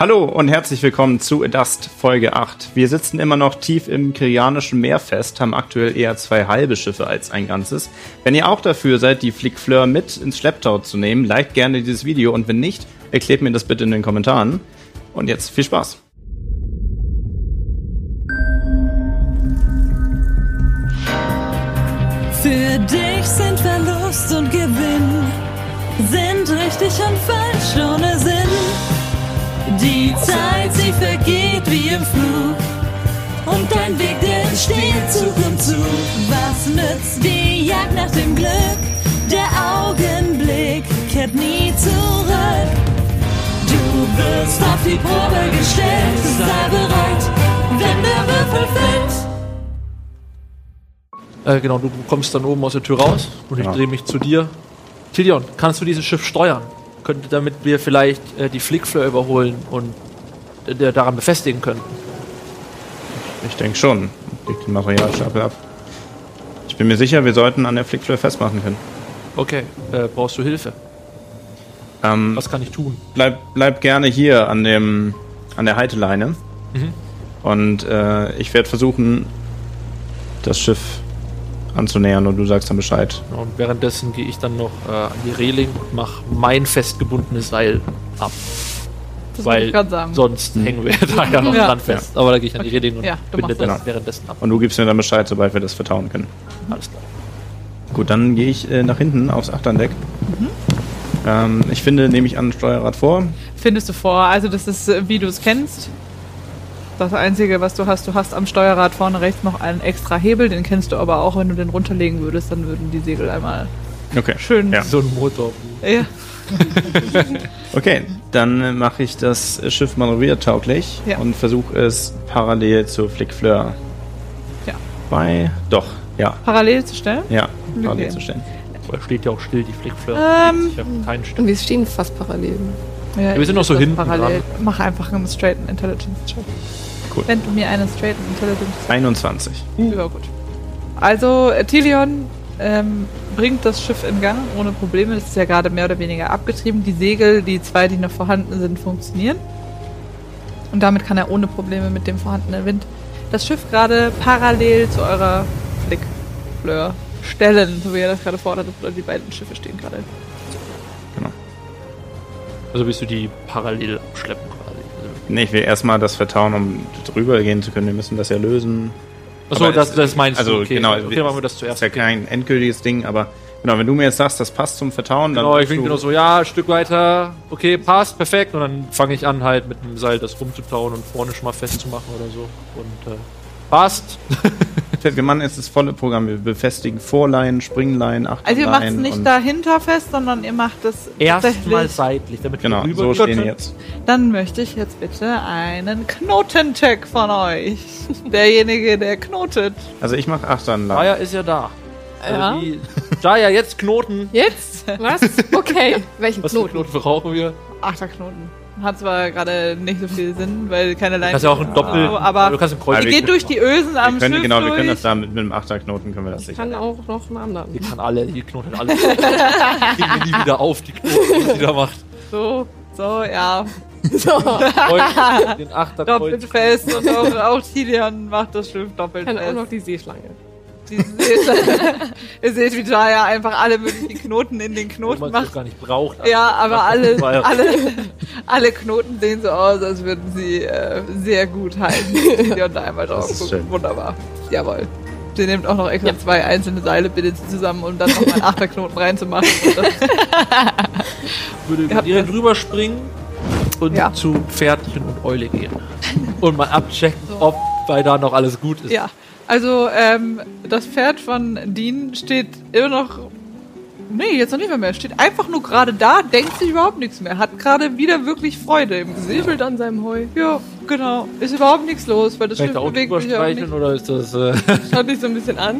[0.00, 2.76] Hallo und herzlich willkommen zu Dust Folge 8.
[2.76, 7.08] Wir sitzen immer noch tief im Kirianischen Meer fest, haben aktuell eher zwei halbe Schiffe
[7.08, 7.90] als ein ganzes.
[8.22, 11.80] Wenn ihr auch dafür seid, die Flick Fleur mit ins Schlepptau zu nehmen, liked gerne
[11.80, 14.60] dieses Video und wenn nicht, erklärt mir das bitte in den Kommentaren.
[15.14, 15.98] Und jetzt viel Spaß.
[22.40, 25.24] Für dich sind Verlust und Gewinn,
[26.08, 28.97] sind richtig und falsch ohne Sinn.
[29.80, 32.56] Die Zeit, sie vergeht wie im Flug.
[33.46, 35.76] Und dein Weg, der entsteht Zug um Zug.
[36.28, 38.50] Was nützt die Jagd nach dem Glück?
[39.30, 39.48] Der
[39.86, 42.70] Augenblick kehrt nie zurück.
[43.66, 46.18] Du wirst auf die Probe gestellt.
[46.38, 47.30] Sei bereit,
[47.70, 49.12] wenn der Würfel fällt.
[51.56, 53.72] Äh, genau, du kommst dann oben aus der Tür raus und ich Ja.
[53.72, 54.48] drehe mich zu dir.
[55.12, 56.62] Tilion, kannst du dieses Schiff steuern?
[57.04, 59.94] Könnte, damit wir vielleicht äh, die Flickfleur überholen und
[60.66, 61.82] äh, daran befestigen könnten.
[63.48, 64.10] Ich denke schon.
[64.46, 65.52] Leg den Materialstapel ab.
[66.68, 68.76] Ich bin mir sicher, wir sollten an der Flick Fleur festmachen können.
[69.36, 70.72] Okay, äh, brauchst du Hilfe?
[72.02, 72.96] Ähm, Was kann ich tun?
[73.14, 75.14] bleib, bleib gerne hier an dem
[75.56, 76.36] an der Halteleine.
[76.74, 76.92] Mhm.
[77.42, 79.26] Und äh, ich werde versuchen,
[80.42, 80.97] das Schiff
[81.74, 83.22] anzunähern und du sagst dann Bescheid.
[83.36, 87.80] Und währenddessen gehe ich dann noch äh, an die Reling und mache mein festgebundenes Seil
[88.18, 88.32] ab.
[89.36, 90.14] Das Weil ich gerade sagen.
[90.14, 91.66] sonst hängen wir da ja noch Ja.
[91.66, 92.16] dran fest.
[92.16, 93.86] Aber da gehe ich an die Reling und Ja, binde das das.
[93.86, 94.36] währenddessen ab.
[94.40, 96.26] Und du gibst mir dann Bescheid, sobald wir das vertauen können.
[96.70, 97.02] Alles klar.
[97.94, 99.90] Gut, dann gehe ich äh, nach hinten aufs Achterdeck.
[101.26, 103.24] Ähm, ich finde, nehme ich an, Steuerrad vor.
[103.56, 104.20] Findest du vor.
[104.22, 105.88] Also das ist, äh, wie du es kennst.
[106.98, 110.48] Das Einzige, was du hast, du hast am Steuerrad vorne rechts noch einen extra Hebel,
[110.48, 113.68] den kennst du aber auch, wenn du den runterlegen würdest, dann würden die Segel einmal
[114.16, 114.34] Okay.
[114.38, 114.72] schön.
[114.72, 114.82] Ja.
[114.82, 115.52] So ein Motor.
[115.82, 116.04] Ja.
[117.74, 121.18] Okay, dann mache ich das Schiff manövriertauglich Ja.
[121.18, 123.74] und versuche es parallel zur Flick Fleur.
[124.66, 124.72] Ja.
[125.10, 125.50] Bei.
[125.68, 125.84] Doch,
[126.16, 126.30] ja.
[126.46, 127.22] Parallel zu stellen.
[127.28, 127.48] Ja,
[127.82, 128.14] parallel Okay.
[128.14, 128.42] zu stellen.
[128.90, 130.16] Da steht ja auch still, die Flickfleur.
[130.16, 130.70] Ähm.
[130.72, 131.40] ich habe keinen Stück.
[131.40, 132.58] Und wir stehen fast parallel.
[133.16, 134.42] Ja, wir sind noch so hinten Parallel.
[134.60, 136.44] Mach einfach einen straighten Intelligence Check.
[137.16, 137.24] Cool.
[137.26, 139.64] Wenn du mir einen straighten Intelligence 21.
[139.78, 140.22] Ja, gut.
[141.00, 142.26] Also, Tilion
[142.58, 145.14] ähm, bringt das Schiff in Gang ohne Probleme.
[145.14, 146.84] Es ist ja gerade mehr oder weniger abgetrieben.
[146.84, 149.36] Die Segel, die zwei, die noch vorhanden sind, funktionieren.
[150.72, 152.84] Und damit kann er ohne Probleme mit dem vorhandenen Wind
[153.30, 155.44] das Schiff gerade parallel zu eurer
[155.86, 158.66] Flickfleur stellen, so wie er das gerade fordert.
[158.80, 159.98] Oder die beiden Schiffe stehen gerade.
[162.68, 162.72] Genau.
[162.74, 164.76] Also willst du die parallel abschleppen quasi.
[165.02, 167.86] Also, Nee, ich will erstmal das vertauen, um drüber gehen zu können.
[167.86, 168.90] Wir müssen das ja lösen.
[169.50, 170.62] Achso, das, das meinst also, du.
[170.62, 171.76] Okay, genau, okay, machen wir das Das zuerst.
[171.76, 173.28] ist ja kein endgültiges Ding, aber
[173.62, 175.44] genau, wenn du mir jetzt sagst, das passt zum Vertauen, dann.
[175.46, 178.54] Genau, ich du- nur so, ja, ein Stück weiter, okay, passt, perfekt.
[178.54, 181.52] Und dann fange ich an, halt mit dem Seil das rumzutauen und vorne schon mal
[181.52, 182.40] festzumachen oder so.
[182.76, 183.16] Und äh,
[183.70, 184.18] passt.
[185.02, 186.26] Wir machen jetzt das volle Programm.
[186.28, 191.08] Wir befestigen Vorleihen, Springleihen, Also ihr macht es nicht dahinter fest, sondern ihr macht es
[191.18, 193.74] Erstmal seitlich, damit Genau, wir so rüber stehen wir jetzt.
[194.06, 197.78] Dann möchte ich jetzt bitte einen Knotencheck von euch.
[198.32, 199.74] Derjenige, der knotet.
[200.00, 201.00] Also ich mache Achternleihen.
[201.02, 201.70] Jaya ist ja da.
[202.22, 202.60] Also Ja.
[203.22, 204.28] Jaya, jetzt Knoten.
[204.32, 204.84] Jetzt?
[204.98, 205.20] Was?
[205.52, 205.96] Okay.
[206.18, 206.72] Welchen Was für Knoten?
[206.74, 207.52] Knoten brauchen wir?
[207.80, 208.50] Achterknoten.
[208.82, 211.32] Hat zwar gerade nicht so viel Sinn, weil keine Du Leine.
[211.32, 212.06] kannst ja auch ein Doppel.
[212.16, 212.96] aber du kannst ein Kreuz.
[212.98, 215.14] Aber wir geht durch die Ösen am Wir können, Schiff genau, wir können das da
[215.14, 216.62] mit, mit einem Achterknoten können wir das Ich sicher.
[216.62, 217.72] kann auch noch einen anderen.
[217.72, 218.94] Die kann alle, die knotet alle.
[218.96, 221.96] Kriegen wir nie wieder auf, die Knoten, die sie da macht.
[222.30, 223.64] So, so, ja.
[224.02, 224.40] So.
[225.58, 229.42] Den Achter Doppelt fest und auch, auch Tilian macht das Schiff doppelt Ich kann auch
[229.48, 229.56] fest.
[229.56, 230.20] noch die Seeschlange.
[230.90, 231.38] Die seht,
[232.42, 235.52] ihr seht, wie Jaya einfach alle möglichen Knoten in den Knoten man es macht.
[235.52, 236.26] gar nicht braucht.
[236.26, 237.64] Ja, aber alle, alle,
[238.46, 242.12] alle Knoten sehen so aus, als würden sie äh, sehr gut halten.
[242.56, 243.66] Die und da einmal drauf gucken.
[243.70, 244.14] Wunderbar.
[244.50, 244.86] Jawohl.
[245.34, 248.32] Sie nimmt auch noch extra zwei einzelne Seile, bindet sie zusammen, um dann noch mal
[248.32, 249.46] einen Achterknoten reinzumachen.
[251.68, 252.98] Würde Ihr über direkt rüberspringen
[253.80, 254.12] und Ja.
[254.12, 255.70] zu Pferdchen und Eule gehen.
[256.40, 257.56] Und mal abchecken, ob
[257.86, 258.90] bei da noch alles gut ist.
[258.92, 259.08] ja.
[259.48, 263.18] Also, ähm, das Pferd von Dean steht immer noch
[264.10, 264.94] Nee, jetzt noch nicht mehr mehr.
[264.94, 267.36] Steht einfach nur gerade da, denkt sich überhaupt nichts mehr.
[267.36, 269.44] Hat gerade wieder wirklich Freude im Gesicht.
[269.44, 270.26] Säbelt an seinem Heu.
[270.34, 271.28] Ja, genau.
[271.40, 273.70] Ist überhaupt nichts los, weil das Schiff bewegt sich auch nicht.
[273.70, 274.32] oder ist das.
[274.32, 274.54] Äh,
[274.90, 275.76] Schaut dich so ein bisschen an.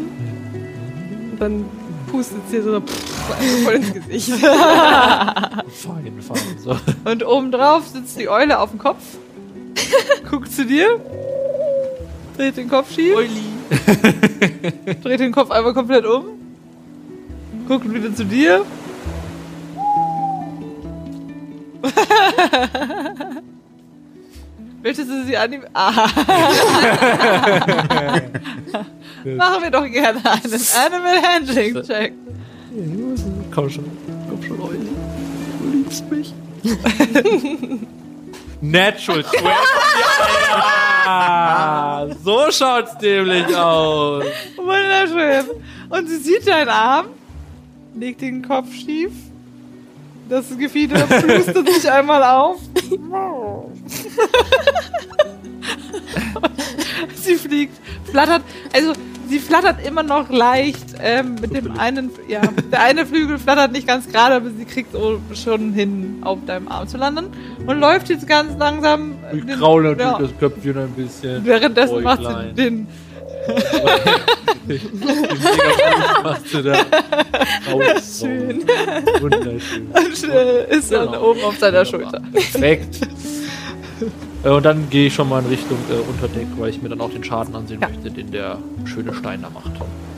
[1.32, 1.64] Und dann
[2.10, 4.28] pustet es dir so pff, einfach voll ins Gesicht.
[4.40, 6.58] fein, fein.
[6.62, 6.76] So.
[7.10, 9.02] Und obendrauf sitzt die Eule auf dem Kopf.
[10.30, 11.00] Guckt zu dir.
[12.36, 13.16] Dreht den Kopf schief.
[15.02, 16.24] Dreht den Kopf einmal komplett um.
[17.66, 18.64] Guckt wieder zu dir.
[24.82, 25.66] Möchtest du sie annehmen?
[25.74, 25.90] Ah.
[29.24, 32.14] Machen wir doch gerne einen Animal Handling Check.
[33.54, 33.84] Komm schon,
[34.28, 34.88] komm schon, Euli.
[35.60, 36.32] Du liebst mich.
[38.60, 39.40] Natural 20.
[41.08, 42.08] ja!
[42.22, 44.24] So schaut's nämlich aus.
[44.56, 45.46] Wunderschön.
[45.88, 47.06] Und sie sieht deinen Arm,
[47.94, 49.12] legt den Kopf schief.
[50.28, 52.60] Das Gefieder plustert sich einmal auf.
[57.14, 57.74] sie fliegt,
[58.10, 58.42] flattert,
[58.72, 58.92] also
[59.28, 62.40] sie flattert immer noch leicht ähm, mit dem einen, ja,
[62.72, 66.68] der eine Flügel flattert nicht ganz gerade, aber sie kriegt so schon hin, auf deinem
[66.68, 67.26] Arm zu landen
[67.66, 69.16] und läuft jetzt ganz langsam.
[69.32, 71.44] Ich den- kraule natürlich ja, das Köpfchen ein bisschen.
[71.44, 72.86] Währenddessen macht sie den
[76.22, 76.74] machst du da.
[78.02, 78.62] Schön.
[79.20, 79.86] Wunderschön.
[79.86, 81.30] und äh, ist dann Genau.
[81.30, 82.20] oben auf seiner Schulter.
[82.32, 83.00] Perfekt.
[84.44, 87.00] Äh, Und dann gehe ich schon mal in Richtung äh, Unterdeck, weil ich mir dann
[87.00, 87.88] auch den Schaden ansehen Ja.
[87.88, 89.72] möchte, den der schöne Stein da macht.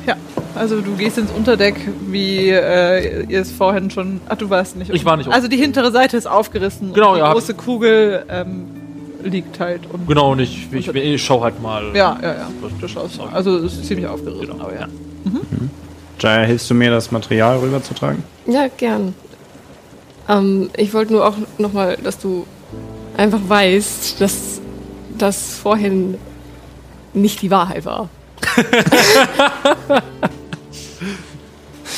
[0.06, 0.16] Ja,
[0.54, 1.76] also du gehst ins Unterdeck,
[2.08, 4.20] wie äh, ihr es vorhin schon.
[4.28, 4.90] Ach, du warst nicht.
[4.90, 6.92] Ich war nicht Also die hintere Seite ist aufgerissen.
[6.94, 8.64] Genau, und die ja, große Kugel ähm,
[9.22, 9.82] liegt halt.
[9.92, 11.84] Und Genau, und ich, ich, ich schau halt mal.
[11.94, 12.48] Ja, ja, ja.
[12.80, 13.28] Du schaust mal.
[13.28, 14.64] Also es ist ziemlich aufgerissen, Genau.
[14.64, 14.86] aber ja.
[16.18, 18.22] Jaya, hilfst du mir, das Material rüberzutragen?
[18.46, 19.14] Ja, gern.
[20.28, 22.46] Ähm, ich wollte nur auch nochmal, dass du
[23.20, 24.60] einfach weißt, dass
[25.18, 26.16] das vorhin
[27.12, 28.08] nicht die Wahrheit war.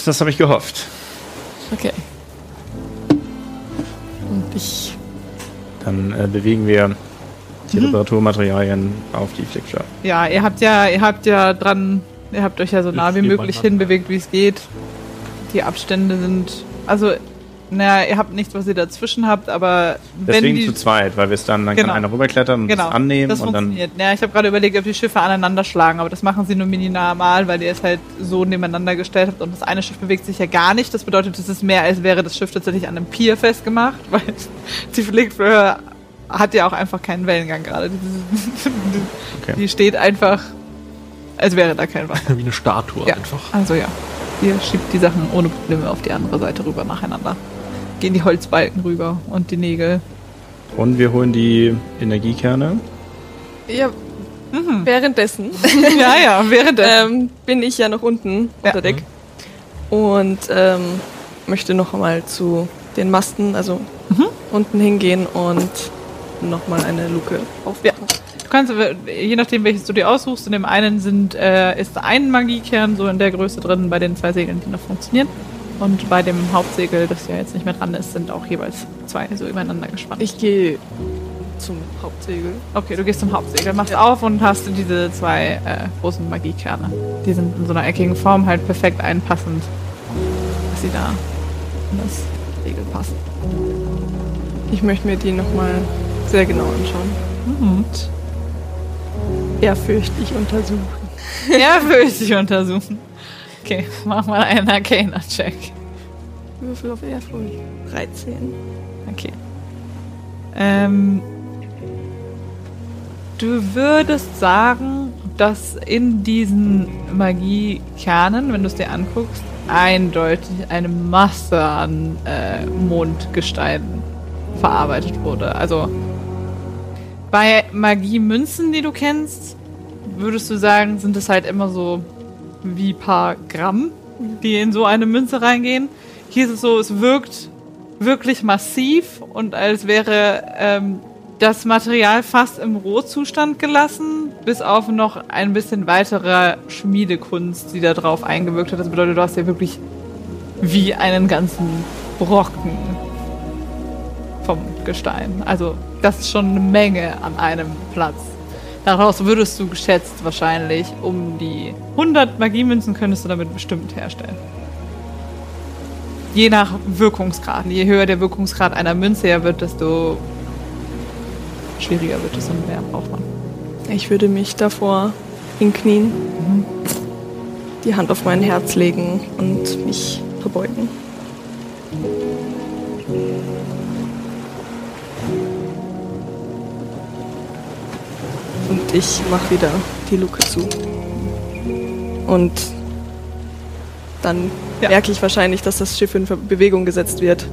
[0.05, 0.87] Das habe ich gehofft.
[1.73, 1.93] Okay.
[4.29, 4.97] Und ich.
[5.85, 6.97] Dann äh, bewegen wir
[7.73, 7.87] die Mhm.
[7.87, 9.85] Reparaturmaterialien auf die Flickschar.
[10.03, 12.03] Ja, ihr habt ja, ihr habt ja dran,
[12.33, 14.61] ihr habt euch ja so nah wie möglich hinbewegt, wie es geht.
[15.55, 16.65] Die Abstände sind.
[16.87, 17.13] Also,
[17.77, 20.67] naja, ihr habt nichts, was ihr dazwischen habt, aber wenn Deswegen die.
[20.67, 21.89] zu zweit, weil wir es dann, dann Genau.
[21.89, 23.65] kann einer rüberklettern und Genau, das annehmen das und dann.
[23.65, 23.91] funktioniert.
[23.99, 26.67] Ja, ich habe gerade überlegt, ob die Schiffe aneinander schlagen, aber das machen sie nur
[26.67, 30.39] minimal, weil ihr es halt so nebeneinander gestellt habt und das eine Schiff bewegt sich
[30.39, 30.93] ja gar nicht.
[30.95, 34.21] Das bedeutet, es ist mehr, als wäre das Schiff tatsächlich an einem Pier festgemacht, weil
[34.97, 35.77] die Flickflöhe
[36.29, 37.91] hat ja auch einfach keinen Wellengang gerade.
[37.91, 37.97] Die,
[39.43, 39.55] Okay.
[39.57, 40.41] die steht einfach,
[41.37, 42.37] als wäre da kein Wasser.
[42.37, 43.41] Wie eine Statue Ja, einfach.
[43.53, 43.87] also ja.
[44.41, 47.37] Ihr schiebt die Sachen ohne Probleme auf die andere Seite rüber nacheinander.
[48.03, 50.01] Gehen die Holzbalken rüber und die Nägel.
[50.77, 52.81] Und wir holen die Energiekerne.
[53.69, 53.91] Ja,
[54.83, 55.53] währenddessen
[56.01, 57.05] ja, ja, während der.
[57.05, 58.71] ähm, bin ich ja noch unten Ja.
[58.71, 59.05] unter Deck.
[59.89, 60.81] Und ähm,
[61.47, 62.67] möchte noch einmal zu
[62.97, 63.81] den Masten, also
[64.51, 65.71] unten hingehen und
[66.41, 67.99] nochmal eine Luke aufmachen.
[68.43, 71.97] Du kannst, aber, je nachdem, welches du dir aussuchst, in dem einen sind, äh, ist
[71.99, 75.29] ein Magiekern so in der Größe drin, bei den zwei Segeln, die noch funktionieren.
[75.83, 79.27] Und bei dem Hauptsegel, das ja jetzt nicht mehr dran ist, sind auch jeweils zwei
[79.35, 80.23] so übereinander gespannt.
[80.23, 80.79] Ich gehe
[81.59, 82.53] zum Hauptsegel.
[82.73, 86.89] okay, du gehst zum Hauptsegel, machst auf und hast diese zwei äh, großen Magiekerne.
[87.27, 89.65] Die sind in so einer eckigen Form halt perfekt einpassend,
[90.71, 91.11] dass sie da
[91.91, 92.23] in das
[92.63, 93.17] Segel passen.
[94.71, 95.75] Ich möchte mir die nochmal
[96.29, 97.11] sehr genau anschauen.
[97.61, 98.09] Und
[99.61, 100.87] ehrfürchtig untersuchen.
[101.51, 102.99] Ehrfürchtig untersuchen.
[103.63, 105.55] Okay, mach mal einen Arcana-Check.
[106.61, 107.55] Würfel auf Ehrfurcht.
[107.93, 108.55] 13.
[109.11, 109.33] Okay.
[110.57, 111.23] Ähm,
[113.39, 121.63] du würdest sagen, dass in diesen Magiekernen, wenn du es dir anguckst, eindeutig eine Masse
[121.63, 124.03] an äh, Mondgesteinen
[124.61, 125.55] verarbeitet wurde.
[125.55, 125.89] Also
[127.31, 129.57] bei Magiemünzen, die du kennst,
[130.17, 132.03] würdest du sagen, sind es halt immer so
[132.63, 133.91] wie paar Gramm,
[134.43, 135.89] die in so eine Münze reingehen.
[136.29, 137.49] Hier ist es so, es wirkt
[137.99, 141.01] wirklich massiv und als wäre ähm,
[141.39, 147.95] das Material fast im Rohzustand gelassen, bis auf noch ein bisschen weitere Schmiedekunst, die da
[147.95, 148.79] drauf eingewirkt hat.
[148.79, 149.79] Das bedeutet, du hast ja wirklich
[150.61, 151.85] wie einen ganzen
[152.19, 152.79] Brocken
[154.45, 155.43] vom Gestein.
[155.45, 158.15] Also das ist schon eine Menge an einem Platz.
[158.85, 164.37] Daraus würdest du geschätzt wahrscheinlich um die 100 Magiemünzen könntest du damit bestimmt herstellen.
[166.35, 167.67] je nach Wirkungsgrad.
[167.67, 170.17] Je höher der Wirkungsgrad einer Münze ja wird, desto
[171.79, 173.23] schwieriger wird es und mehr braucht man.
[173.89, 175.13] Ich würde mich davor
[175.59, 176.13] hinknien,
[177.85, 180.89] die Hand auf mein Herz legen und mich verbeugen.
[188.93, 189.71] Und ich mache wieder
[190.11, 190.69] die Luke zu.
[192.27, 192.53] Und
[194.23, 194.89] dann Ja.
[194.91, 197.47] merke ich wahrscheinlich, dass das Schiff in Bewegung gesetzt wird.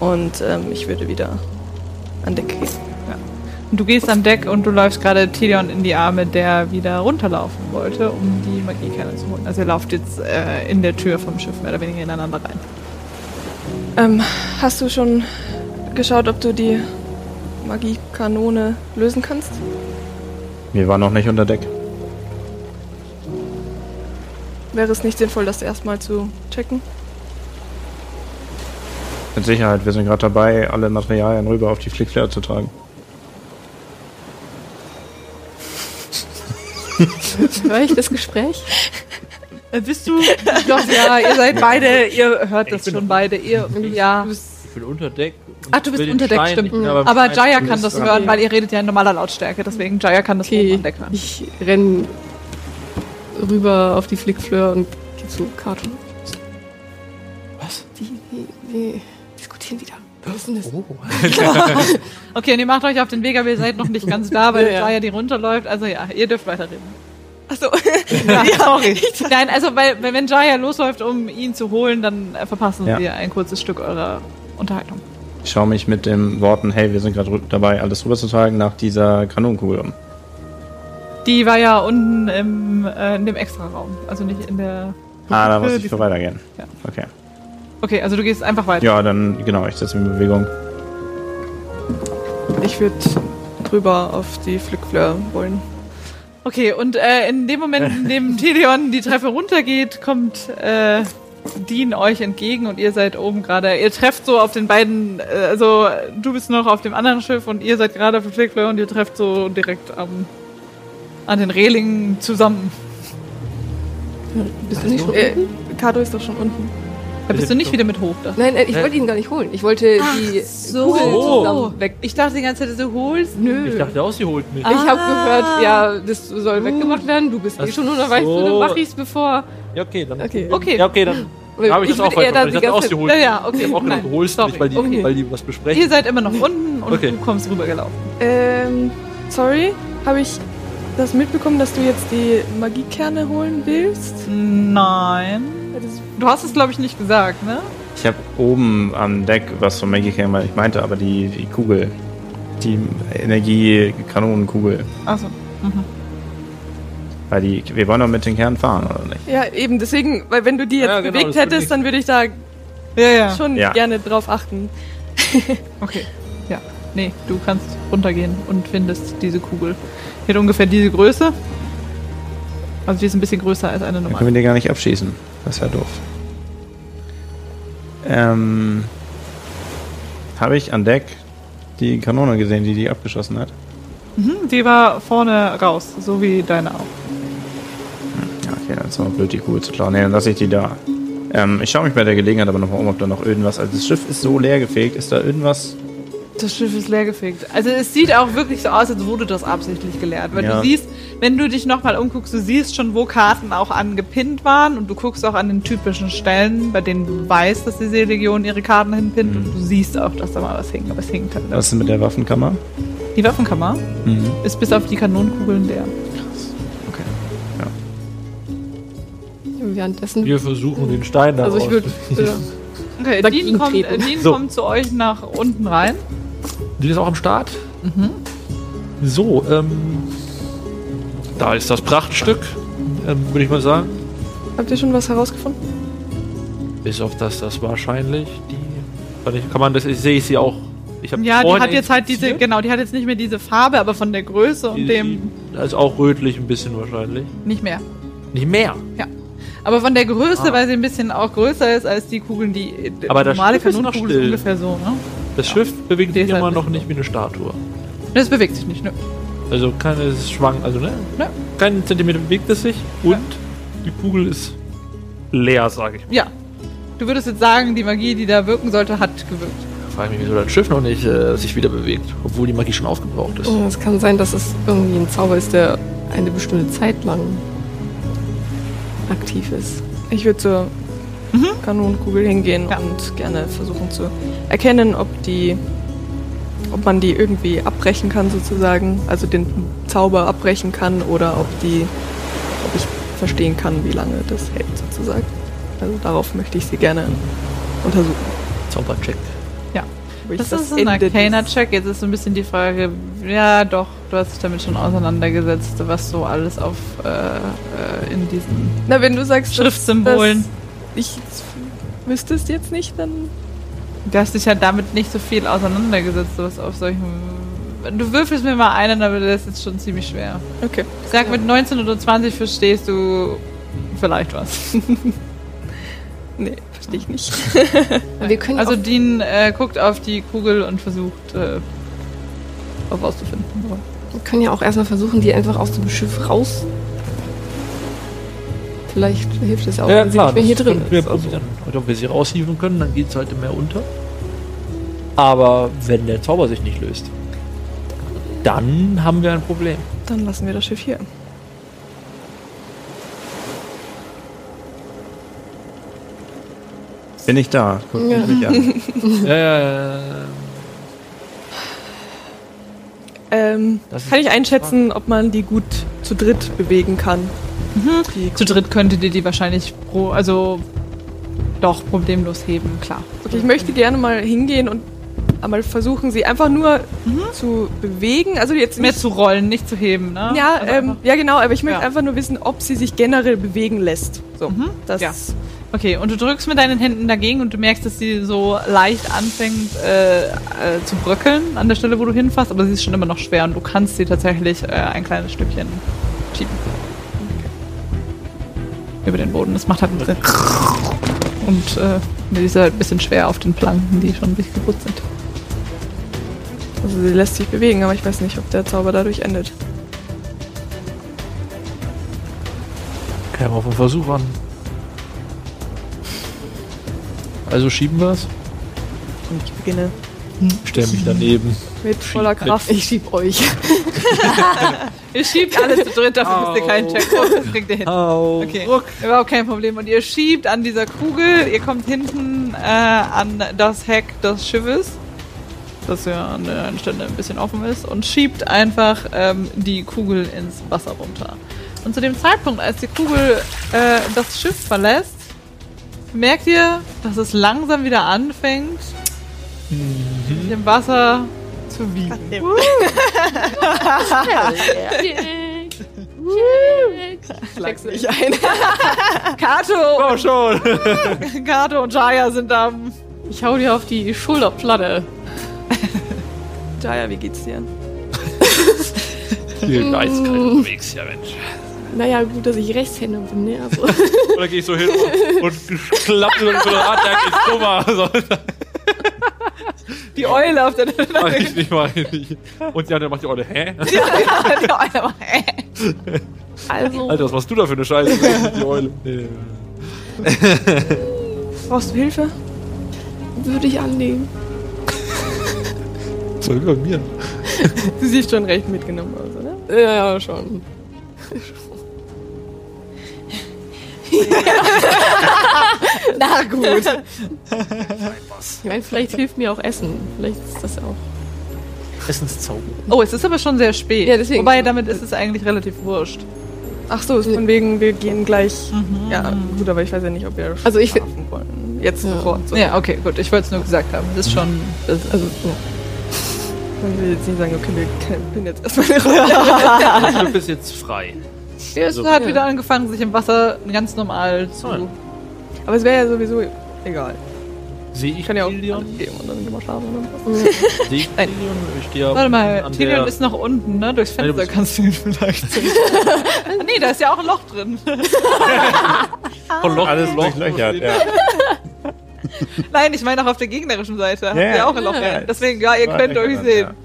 [0.00, 1.38] Und ähm, ich würde wieder
[2.24, 2.60] an Deck gehen.
[3.70, 6.98] Und du gehst an Deck und du läufst gerade Tilion in die Arme, der wieder
[6.98, 9.42] runterlaufen wollte, um die Magiekerne zu holen.
[9.46, 12.58] Also ihr lauft jetzt äh, in der Tür vom Schiff mehr oder weniger ineinander rein.
[13.96, 14.22] Ähm,
[14.60, 15.22] hast du schon
[15.94, 16.80] geschaut, ob du die
[17.68, 19.52] Magiekanone lösen kannst?
[20.72, 21.60] Wir waren noch nicht unter Deck.
[24.72, 26.80] Wäre es nicht sinnvoll, das erstmal zu checken?
[29.34, 32.70] Mit Sicherheit, wir sind gerade dabei, alle Materialien rüber auf die Flickflair zu tragen.
[37.68, 38.62] Höre ich das Gespräch?
[39.72, 40.20] Äh, bist du?
[40.68, 43.36] Doch, ja, ihr seid beide, ihr hört das schon beide.
[43.36, 44.26] Ihr, ja.
[44.70, 45.34] Ich bin unter Deck.
[45.72, 46.86] Ach, du bist unter Deck, Stein stimmt.
[46.86, 48.04] Aber Stein Jaya kann das okay.
[48.04, 49.64] hören, weil ihr redet ja in normaler Lautstärke.
[49.64, 51.08] Deswegen Jaya kann das oben Okay, an Deck hören.
[51.12, 52.06] ich renn
[53.50, 54.86] rüber auf die Flickfleur und
[55.18, 55.90] geh zu Carton.
[57.60, 57.84] Was?
[57.98, 59.00] Die, die, die
[59.36, 59.94] diskutieren wieder.
[60.24, 60.72] Was ist denn das?
[60.72, 60.84] Oh.
[62.34, 64.54] Okay, und ihr macht euch auf den Weg, aber ihr seid noch nicht ganz da,
[64.54, 64.78] weil Ja, ja.
[64.88, 65.66] Jaya die runterläuft.
[65.66, 66.78] Also ja, ihr dürft weiterreden.
[67.48, 67.66] Achso,
[68.28, 68.96] Ja, sorry.
[69.28, 72.98] Nein, also weil, wenn Jaya losläuft, um ihn zu holen, dann verpassen Ja.
[72.98, 74.20] sie ein kurzes Stück eurer
[74.60, 75.00] Unterhaltung.
[75.42, 79.26] Ich schaue mich mit den Worten, hey, wir sind gerade dabei, alles rüberzutragen, nach dieser
[79.26, 79.92] Kanonenkugel um.
[81.26, 84.94] Die war ja unten im, äh, in dem Extra-Raum, also nicht in der.
[85.28, 86.40] Ah, da muss ich für weitergehen.
[86.58, 86.64] Ja.
[86.86, 87.04] Okay.
[87.82, 88.84] Okay, also du gehst einfach weiter.
[88.84, 90.46] Ja, dann, genau, ich setze mich in Bewegung.
[92.62, 92.94] ich würde
[93.64, 95.60] drüber auf die Flickfleur wollen.
[96.44, 101.02] Okay, und äh, in dem Moment, in dem Tilion die Treppe runtergeht, kommt äh,
[101.68, 103.76] Dean euch entgegen und ihr seid oben gerade.
[103.76, 105.88] Ihr trefft so auf den beiden, äh, also
[106.20, 108.78] du bist noch auf dem anderen Schiff und ihr seid gerade auf dem Flickfleur und
[108.78, 110.26] ihr trefft so direkt am,
[111.26, 112.70] an den Rehlingen zusammen.
[114.68, 115.76] Bist du nicht schon Äh, unten?
[115.76, 116.68] Kado ist doch schon unten.
[117.26, 118.16] Da bist du nicht wieder mit hoch.
[118.24, 118.34] Da.
[118.36, 119.50] Nein, ich wollte ihn gar nicht holen.
[119.52, 120.42] Ich wollte die
[120.72, 121.94] Kugel zusammen weg.
[122.00, 123.38] Ich dachte die ganze Zeit, du holst.
[123.38, 123.68] Nö.
[123.68, 124.62] Ich dachte auch, sie holt mich.
[124.64, 127.30] Ich habe gehört, ja, das soll weggemacht werden.
[127.30, 128.44] Du bist eh Ach schon unterwegs, so.
[128.44, 129.44] dann mach ich's bevor.
[129.76, 130.20] Ja, okay, dann.
[130.20, 130.48] Okay.
[130.50, 130.76] Okay.
[130.76, 131.26] Ja, okay, dann
[131.68, 132.46] habe ich, das auch weiter.
[132.46, 133.56] Ich die dachte auch, ganze sie Zeit- holt Ja, okay.
[133.58, 134.50] Ich hab auch gedacht, Nein, du holst sorry.
[134.52, 135.04] mich, weil die, Okay.
[135.04, 135.82] weil die was besprechen.
[135.82, 137.10] Ihr seid immer noch unten und Okay.
[137.10, 137.92] du kommst rübergelaufen.
[138.20, 138.90] Ähm,
[139.28, 139.72] sorry,
[140.06, 140.38] habe ich
[140.96, 144.14] das mitbekommen, dass du jetzt die Magiekerne holen willst?
[144.28, 145.42] Nein.
[146.18, 147.58] Du hast es, glaube ich, nicht gesagt, ne?
[147.96, 151.90] Ich habe oben am Deck was von Maggie King, ich meinte aber die, die Kugel.
[152.62, 152.78] Die
[153.18, 154.84] Energiekanonenkugel.
[155.06, 155.26] Achso.
[157.30, 159.26] Weil die, wir wollen doch mit den Kernen fahren, oder nicht?
[159.28, 161.96] Ja, eben, deswegen, weil wenn du die jetzt Ja, genau, bewegt ich- hättest, dann würde
[161.96, 163.30] ich da Ja, ja.
[163.36, 163.70] schon Ja.
[163.72, 164.68] gerne drauf achten.
[165.80, 166.04] Okay.
[166.48, 166.58] Ja.
[166.94, 169.76] Nee, du kannst runtergehen und findest diese Kugel.
[170.26, 171.32] Die hat ungefähr diese Größe.
[172.86, 174.26] Also die ist ein bisschen größer als eine Dann können normale.
[174.34, 175.12] wir die gar nicht abschießen.
[175.44, 175.86] Das ist ja doof.
[178.08, 178.84] Ähm,
[180.40, 181.04] habe ich an Deck
[181.78, 183.48] die Kanone gesehen, die die abgeschossen hat?
[184.16, 186.80] Mhm, die war vorne raus, so wie deine auch.
[188.70, 189.92] Ja, okay, dann ist mal blöd, die Kugel zu klauen.
[189.92, 190.76] Nee, dann lasse ich die da.
[191.32, 193.58] Ähm, ich schaue mich bei der Gelegenheit aber nochmal um, ob da noch irgendwas.
[193.58, 194.96] Also das Schiff ist so leer gefegt.
[194.96, 195.76] Ist da irgendwas?
[196.40, 197.46] Das Schiff ist leergefegt.
[197.54, 200.30] Also es sieht auch wirklich so aus, als wurde das absichtlich geleert.
[200.34, 200.56] Weil Ja.
[200.56, 200.84] du siehst,
[201.20, 204.94] wenn du dich nochmal umguckst, du siehst schon, wo Karten auch angepinnt waren und du
[204.94, 208.94] guckst auch an den typischen Stellen, bei denen du weißt, dass die Seelegion ihre Karten
[208.94, 210.90] hinpinnt und du siehst auch, dass da mal was hängt.
[210.90, 211.44] Aber es hängt halt.
[211.50, 212.52] Was ist mit der Waffenkammer?
[213.16, 214.24] Die Waffenkammer Mhm.
[214.42, 215.84] ist bis auf die Kanonenkugeln leer.
[219.80, 220.26] Währenddessen.
[220.26, 221.88] Wir versuchen den Stein da Also ich würde.
[222.10, 222.28] Äh,
[223.02, 224.30] Okay, Dean, kommt, äh, Dean So.
[224.32, 225.94] kommt zu euch nach unten rein.
[226.80, 227.50] Die ist auch am Start.
[229.02, 229.70] So, ähm.
[231.38, 232.40] Da ist das Prachtstück,
[233.08, 233.88] ähm, würde ich mal sagen.
[234.58, 235.62] Habt ihr schon was herausgefunden?
[236.84, 238.56] Bis auf das, das wahrscheinlich die.
[239.24, 240.56] Kann, ich, kann man das, ich sehe ich sie auch.
[241.00, 243.80] Ich Ja, die hat jetzt halt diese, genau, die hat jetzt nicht mehr diese Farbe,
[243.80, 245.22] aber von der Größe und Die- dem
[245.54, 247.24] die- Also auch rötlich ein bisschen wahrscheinlich.
[247.46, 247.80] nicht mehr.
[248.34, 248.74] Nicht mehr.
[249.70, 250.52] Aber von der Größe, Ah.
[250.52, 253.58] weil sie ein bisschen auch größer ist als die Kugeln, die äh, Aber das normale
[253.60, 254.24] Schiff ist noch still.
[254.24, 254.94] ungefähr so, ne?
[255.36, 257.54] Das Schiff bewegt sich halt immer noch nicht wie eine Statue.
[258.12, 258.92] Das bewegt sich nicht, ne?
[259.48, 260.90] Also keine Schwang, also ne?
[261.18, 261.28] Ne.
[261.56, 262.74] Kein Zentimeter bewegt es sich
[263.04, 263.18] und
[263.86, 264.54] die Kugel ist
[265.30, 266.02] leer, sage ich.
[266.12, 266.26] Ja.
[266.98, 269.52] Du würdest jetzt sagen, die Magie, die da wirken sollte, hat gewirkt.
[269.94, 272.86] Frage mich, wieso das Schiff noch nicht äh, sich wieder bewegt, obwohl die Magie schon
[272.86, 273.46] aufgebraucht ist.
[273.46, 275.78] Oh, Es kann sein, dass es irgendwie ein Zauber ist, der
[276.12, 277.20] eine bestimmte Zeit lang
[279.10, 279.82] aktiv ist.
[280.10, 280.66] Ich würde zur
[281.64, 282.78] Kanonenkugel hingehen Ja.
[282.78, 284.10] und gerne versuchen zu
[284.48, 285.56] erkennen, ob die,
[286.72, 289.46] ob man die irgendwie abbrechen kann sozusagen, also den
[289.86, 291.86] Zauber abbrechen kann oder ob die,
[292.66, 292.86] ob ich
[293.18, 295.24] verstehen kann, wie lange das hält sozusagen.
[295.80, 297.04] Also darauf möchte ich sie gerne
[297.84, 298.14] untersuchen.
[298.70, 299.16] Zaubercheck.
[300.30, 301.72] Ob ich Das, ist ein Arcana-Check.
[301.72, 302.90] Jetzt ist so ein bisschen die Frage,
[303.26, 308.28] ja doch, du hast dich damit schon auseinandergesetzt, was so alles auf äh, äh, in
[308.28, 310.44] diesen Na, wenn du sagst, Schriftsymbolen.
[310.94, 311.16] ich
[312.06, 313.10] wüsste es jetzt nicht, dann
[314.10, 317.04] Du hast dich ja damit nicht so viel auseinandergesetzt, was auf solchen.
[317.98, 320.40] Du würfelst mir mal einen, aber das ist jetzt schon ziemlich schwer.
[320.62, 320.84] okay.
[321.04, 323.36] Ich sag, mit 19 oder 20 verstehst du
[323.98, 324.76] vielleicht was.
[326.38, 326.56] Nee,
[326.90, 327.32] verstehe ich nicht.
[328.28, 331.60] Wir können Also also Dean äh, guckt auf die Kugel und versucht, äh,
[332.90, 333.44] was rauszufinden.
[334.12, 336.64] wir können ja auch erstmal versuchen, die einfach aus dem Schiff raus.
[338.92, 341.08] Vielleicht hilft es auch, Ja, wenn sie klar, nicht mehr hier drin wir ist.
[341.08, 341.42] Also, probieren.
[341.66, 343.82] Und ob wir sie raushieven können, dann geht es halt im Meer unter.
[345.14, 347.06] Aber wenn der Zauber sich nicht löst,
[348.42, 349.76] dann haben wir ein Problem.
[350.06, 350.98] Dann lassen wir das Schiff hier.
[357.30, 357.80] Bin ich da?
[357.92, 358.18] Guck Ja.
[358.26, 358.74] mich an.
[359.24, 359.98] ja, ja, ja.
[363.30, 363.78] Ähm,
[364.10, 365.62] kann ich einschätzen, ob man die gut
[366.02, 367.20] zu dritt bewegen kann?
[368.16, 370.58] Die Zu dritt könntet ihr die wahrscheinlich pro, also
[371.60, 373.04] doch problemlos heben, klar.
[373.24, 374.82] Okay, ich möchte gerne mal hingehen und
[375.40, 376.80] einmal versuchen, sie einfach nur
[377.32, 378.40] zu bewegen.
[378.40, 380.32] Also jetzt Mehr nicht, zu rollen, nicht zu heben, ne?
[380.34, 381.86] ja, Also ähm, ja genau, aber ich möchte Ja.
[381.86, 384.20] einfach nur wissen, ob sie sich generell bewegen lässt.
[384.36, 384.52] So,
[384.88, 385.12] das Ja.
[385.72, 389.10] Okay, und du drückst mit deinen Händen dagegen und du merkst, dass sie so leicht
[389.12, 390.30] anfängt äh, äh,
[390.84, 393.44] zu bröckeln an der Stelle, wo du hinfasst, aber sie ist schon immer noch schwer
[393.44, 395.68] und du kannst sie tatsächlich äh, ein kleines Stückchen
[396.36, 396.52] schieben.
[399.06, 399.52] Über den Boden.
[399.52, 400.16] Das macht halt ein bisschen
[401.46, 401.98] und äh,
[402.30, 405.00] die ist halt ein bisschen schwer auf den Planken, die schon richtig kaputt sind.
[406.82, 409.52] Also sie lässt sich bewegen, aber ich weiß nicht, ob der Zauber dadurch endet.
[413.36, 414.22] Käme auf den Versuch an.
[417.50, 418.26] Also schieben wir es.
[419.30, 419.90] Und ich beginne
[420.64, 421.54] Stell mich daneben.
[421.84, 422.70] mit voller Kraft.
[422.70, 423.38] Ich schieb euch.
[425.12, 427.30] Ihr schiebt alle zu dritt, dafür müsst ihr keinen Check machen.
[427.34, 427.88] Das kriegt ihr hin.
[427.88, 428.42] Au.
[428.42, 428.66] Okay,
[429.02, 429.76] überhaupt kein Problem.
[429.76, 434.92] Und ihr schiebt an dieser Kugel, ihr kommt hinten äh, an das Heck des Schiffes,
[435.88, 439.82] das ja an der einen Stelle ein bisschen offen ist, und schiebt einfach ähm, die
[439.82, 441.36] Kugel ins Wasser runter.
[441.84, 445.19] Und zu dem Zeitpunkt, als die Kugel äh, das Schiff verlässt,
[446.12, 448.80] merkt ihr, dass es langsam wieder anfängt,
[450.28, 451.24] sich im Wasser
[451.68, 452.18] zu wiegen.
[457.56, 458.32] Schlag mich ein.
[459.36, 460.60] Kato, Oh, schon.
[461.44, 462.72] Kato und Jaya sind da.
[463.28, 465.02] Ich hau dir auf die Schulterplatte.
[466.82, 467.62] Jaya, wie geht's dir?
[469.60, 471.34] Viel Eiskalt unterwegs, ja Mensch.
[471.96, 473.60] Naja, gut, dass ich Rechtshänder bin, ne?
[473.62, 473.82] Also,
[474.36, 474.88] Oder gehe ich so hin
[475.40, 475.54] und, und
[476.04, 477.84] klappe so eine Art, der geht dummer.
[477.86, 478.08] So,
[480.16, 482.36] Die Eule auf der mach ich nicht, mach ich nicht.
[482.72, 483.74] Und ja, dann macht die Eule, hä?
[483.90, 485.42] Die Eule macht, äh.
[486.68, 488.18] also Alter, was machst du da für eine Scheiße?
[488.56, 488.90] Die Eule.
[489.04, 489.26] Nee.
[491.68, 492.28] Brauchst du Hilfe?
[493.44, 494.28] würde ich annehmen.
[496.40, 497.00] Soll über mir.
[498.00, 499.78] Du siehst schon recht mitgenommen aus, oder?
[499.78, 500.62] Ja, ja, schon.
[506.18, 506.66] Na gut.
[508.40, 509.94] Ich meine, vielleicht hilft mir auch Essen.
[510.16, 512.08] Vielleicht ist das ja auch.
[512.08, 512.60] Essenszauber.
[512.88, 514.08] Oh, es ist aber schon sehr spät.
[514.08, 514.40] Ja, deswegen.
[514.40, 516.20] Wobei, damit ist es eigentlich relativ wurscht.
[516.88, 518.72] Ach so, ist von wegen, wir gehen gleich.
[519.10, 521.78] Ja, gut, aber ich weiß ja nicht, ob wir Also ich schlafen wollen.
[521.80, 522.10] Jetzt Ja.
[522.14, 522.48] sofort.
[522.48, 522.56] So.
[522.56, 523.16] Ja, okay, gut.
[523.18, 524.06] Ich wollte es nur gesagt haben.
[524.16, 524.60] Das ist schon.
[524.88, 525.24] Das, also,
[526.82, 527.86] Man will jetzt nicht sagen, okay, wir
[528.34, 531.14] können jetzt erstmal eine Das Schiff ist jetzt frei.
[531.74, 532.06] Ja, es So.
[532.06, 532.28] hat Ja.
[532.28, 534.68] wieder angefangen, sich im Wasser ganz normal zu.
[534.68, 534.78] Ah.
[535.66, 536.42] Aber es wäre ja sowieso
[536.84, 537.14] egal.
[537.92, 538.84] Sehe ich Ich kann ja auch Tilion?
[538.96, 539.84] gehen und dann gehen wir schlafen
[540.24, 540.88] oder was.
[540.88, 541.56] Sehe ich Tilion?
[541.80, 543.92] Ich stehe ja Warte mal, an Tilion der- ist noch unten, ne?
[543.92, 545.70] Durchs Nein, du Fenster kannst du ihn vielleicht sehen.
[546.06, 547.78] ah, nee, da ist ja auch ein Loch drin.
[549.60, 550.22] Von Loch Alles Loch.
[550.24, 550.92] durchlöchert, ja.
[552.72, 554.28] Nein, ich meine auch auf der gegnerischen Seite.
[554.28, 555.12] Habt Ja, ihr auch ein Loch ja, rein.
[555.12, 555.20] ja.
[555.28, 556.68] Deswegen, ja, ihr könnt euch sehen.
[556.68, 556.76] Also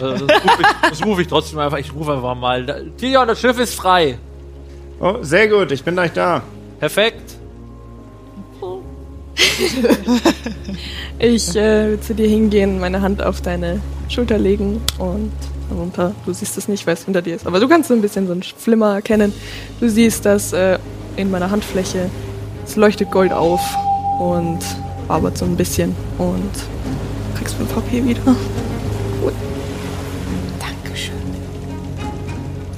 [0.00, 1.78] Das rufe ich, das ruf ich trotzdem einfach.
[1.78, 2.90] Ich rufe einfach mal.
[2.96, 4.18] Tilion, das Schiff ist frei.
[4.98, 6.42] Oh, sehr gut, ich bin gleich da.
[6.78, 7.36] Perfekt.
[11.18, 15.32] Ich äh, will zu dir hingehen, meine Hand auf deine Schulter legen und
[15.68, 18.00] darunter, du siehst es nicht, weil es hinter dir ist, aber du kannst so ein
[18.00, 19.32] bisschen so einen Flimmer erkennen.
[19.80, 20.78] Du siehst, dass äh,
[21.16, 22.10] in meiner Handfläche,
[22.64, 23.60] es leuchtet Gold auf
[24.18, 24.60] und
[25.08, 26.50] wabert so ein bisschen und
[27.36, 28.36] kriegst 5 HP wieder.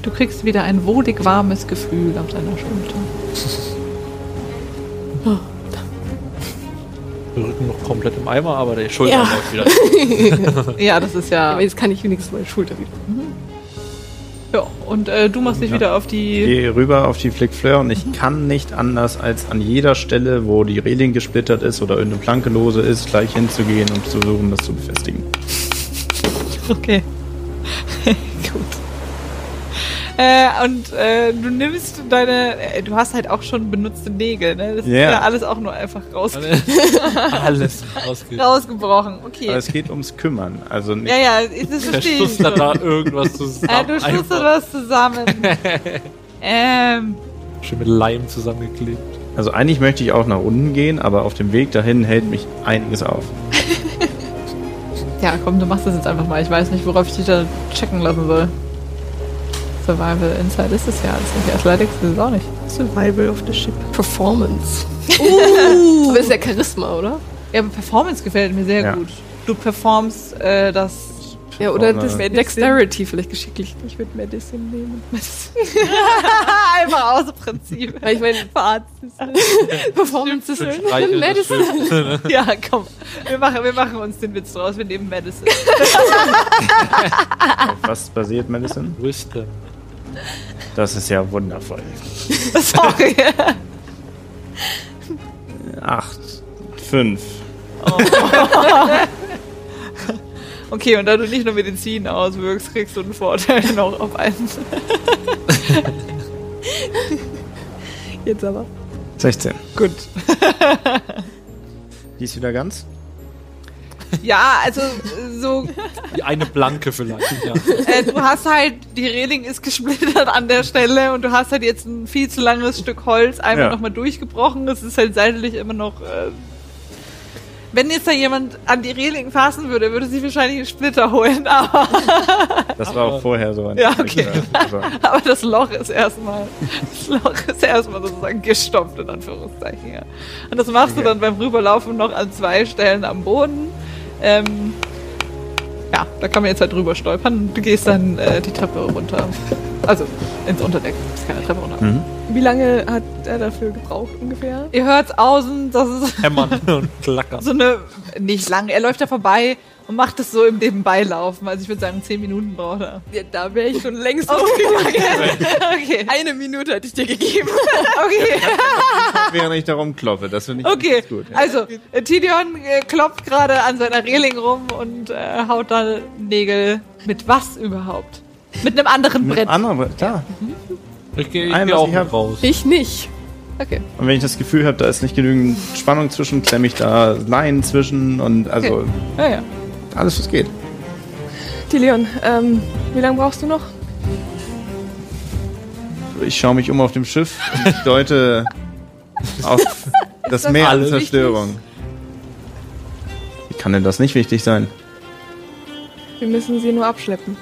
[0.03, 2.95] Du kriegst wieder ein wohlig warmes Gefühl auf deiner Schulter.
[7.35, 9.23] Der Rücken noch komplett im Eimer, aber der Schulter Ja.
[9.23, 10.75] läuft wieder.
[10.79, 11.53] Ja, das ist ja.
[11.53, 12.91] Aber jetzt kann ich wenigstens meine Schulter wieder.
[14.53, 14.67] ja.
[14.87, 15.77] Und äh, du machst dich Ja.
[15.77, 16.45] wieder auf die.
[16.45, 20.47] gehe rüber auf die Flick Fleur und ich kann nicht anders, als an jeder Stelle,
[20.47, 24.51] wo die Reling gesplittert ist oder irgendeine Planke lose ist, gleich hinzugehen und zu versuchen,
[24.51, 25.23] das zu befestigen.
[26.69, 27.03] Okay.
[30.19, 32.57] Äh, und äh, du nimmst deine.
[32.75, 34.77] Äh, du hast halt auch schon benutzte Nägel, ne?
[34.77, 34.93] Das Ja.
[35.09, 36.33] ist ja alles auch nur einfach raus,
[37.45, 38.39] Alles rausge...
[38.39, 39.21] rausgebrochen.
[39.27, 39.49] Okay.
[39.49, 40.61] Aber es geht ums Kümmern.
[40.69, 42.37] Also nicht, ja, ja, das verstehe ich.
[42.37, 42.55] schon.
[42.55, 43.71] da irgendwas zusammen.
[43.73, 45.25] Äh, du schustert was zusammen.
[46.43, 47.15] ähm.
[47.63, 48.99] Schön mit Leim zusammengeklebt.
[49.37, 52.47] also eigentlich möchte ich auch nach unten gehen, aber auf dem Weg dahin hält mich
[52.65, 53.25] einiges auf.
[55.23, 56.43] Ja, komm, du machst das jetzt einfach mal.
[56.43, 58.49] Ich weiß nicht, worauf ich dich da checken lassen soll.
[59.87, 61.55] Survival Inside ist es ja alles nicht.
[61.57, 62.47] Athletics ist es auch nicht.
[62.69, 63.75] Survival of the Ship.
[63.93, 64.87] Performance.
[65.19, 66.11] Uh.
[66.11, 67.19] Aber ist ja Charisma, oder?
[67.53, 68.95] Ja, aber Performance gefällt mir sehr Ja.
[68.95, 69.09] gut.
[69.47, 70.93] Du performst äh, das.
[71.59, 73.77] Ja, oder das Dexterity vielleicht geschicklich.
[73.87, 75.03] Ich würde Medicine nehmen.
[76.83, 78.01] einfach aus Prinzip.
[78.01, 78.39] Weil ich meine,
[79.95, 82.21] Performance ist streicheln, das Medicine.
[82.29, 82.87] Ja, komm.
[83.29, 84.77] Wir machen, wir machen uns den Witz draus.
[84.79, 85.51] Wir nehmen Medicine.
[87.69, 88.95] Auf was basiert Medicine?
[88.99, 89.45] Wisdom.
[90.75, 91.83] Das ist ja wundervoll.
[92.55, 93.15] Sorry.
[95.81, 96.21] Acht,
[96.91, 97.21] fünf.
[100.73, 104.59] Okay, und da du nicht nur Medizin auswirkst, kriegst du einen Vorteil noch auf eins.
[108.25, 108.65] Jetzt aber.
[109.19, 109.53] 16.
[109.77, 109.91] Gut.
[112.19, 112.87] Die ist wieder ganz?
[114.23, 114.81] Ja, also
[115.41, 115.67] so,
[116.17, 117.33] Die eine Blanke vielleicht.
[117.45, 117.55] Ja.
[117.93, 121.63] äh, du hast halt, die Reling ist gesplittert an der Stelle und du hast halt
[121.63, 123.71] jetzt ein viel zu langes Stück Holz einfach Ja.
[123.71, 124.69] nochmal durchgebrochen.
[124.69, 126.01] Es ist halt seitlich immer noch.
[126.03, 126.31] Äh,
[127.75, 131.47] wenn jetzt da jemand an die Reling fassen würde, würde sich wahrscheinlich einen Splitter holen,
[131.47, 131.89] aber,
[132.77, 133.69] Das war auch vorher so.
[133.69, 134.27] ein- Ja, okay.
[134.53, 136.47] Also, aber das Loch ist erstmal,
[136.91, 140.03] das Loch ist erstmal sozusagen gestopft, in Anführungszeichen, ja.
[140.51, 141.09] Und das machst du Okay.
[141.09, 143.69] dann beim Rüberlaufen noch an zwei Stellen am Boden.
[144.23, 144.75] Ähm,
[145.93, 147.51] ja, da kann man jetzt halt drüber stolpern.
[147.53, 149.29] Du gehst dann äh, die Treppe runter.
[149.87, 150.07] Also
[150.47, 150.95] ins Unterdeck.
[151.11, 151.85] Das ist keine Treppe runter.
[151.85, 152.01] mhm.
[152.33, 154.69] Wie lange hat er dafür gebraucht ungefähr?
[154.73, 157.41] Ihr hört außen, das ist Hämmern und klackern.
[157.43, 157.79] so eine,
[158.19, 159.59] nicht lang, er läuft da vorbei
[159.93, 161.47] und macht das so im Nebenbeilaufen.
[161.47, 163.03] Also ich würde sagen, zehn Minuten braucht er.
[163.13, 164.65] Ja, da wäre ich schon längst Okay.
[165.75, 166.07] okay.
[166.09, 167.49] Eine Minute hätte ich dir gegeben.
[168.05, 168.41] Okay.
[169.33, 171.27] Während ich darum klopfe, das finde ich Okay, gut.
[171.31, 171.37] Ja.
[171.37, 175.15] also äh, Tidion äh, klopft gerade an seiner Reling rum und äh,
[175.49, 176.81] haut da Nägel.
[177.05, 178.23] Mit was überhaupt?
[178.63, 179.49] Mit einem anderen Mit Brett.
[179.49, 180.25] anderen, klar.
[181.17, 182.13] Ich gehe ich Ein, geh auch ich hab.
[182.13, 182.39] raus.
[182.43, 183.09] Ich nicht.
[183.59, 183.81] Okay.
[183.99, 187.13] Und wenn ich das Gefühl habe, da ist nicht genügend Spannung zwischen, klemme ich da
[187.27, 188.89] Leinen zwischen und also Okay.
[189.19, 189.43] Ja, ja.
[189.97, 190.47] Alles, was geht.
[191.69, 192.63] Tilion, ähm,
[192.95, 193.63] wie lange brauchst du noch?
[196.21, 198.45] Ich schaue mich um auf dem Schiff und ich deute
[199.43, 199.61] auf
[200.25, 201.57] das das Meer an Zerstörung.
[203.49, 204.69] Wie kann denn das nicht wichtig sein?
[206.19, 207.37] Wir müssen sie nur abschleppen.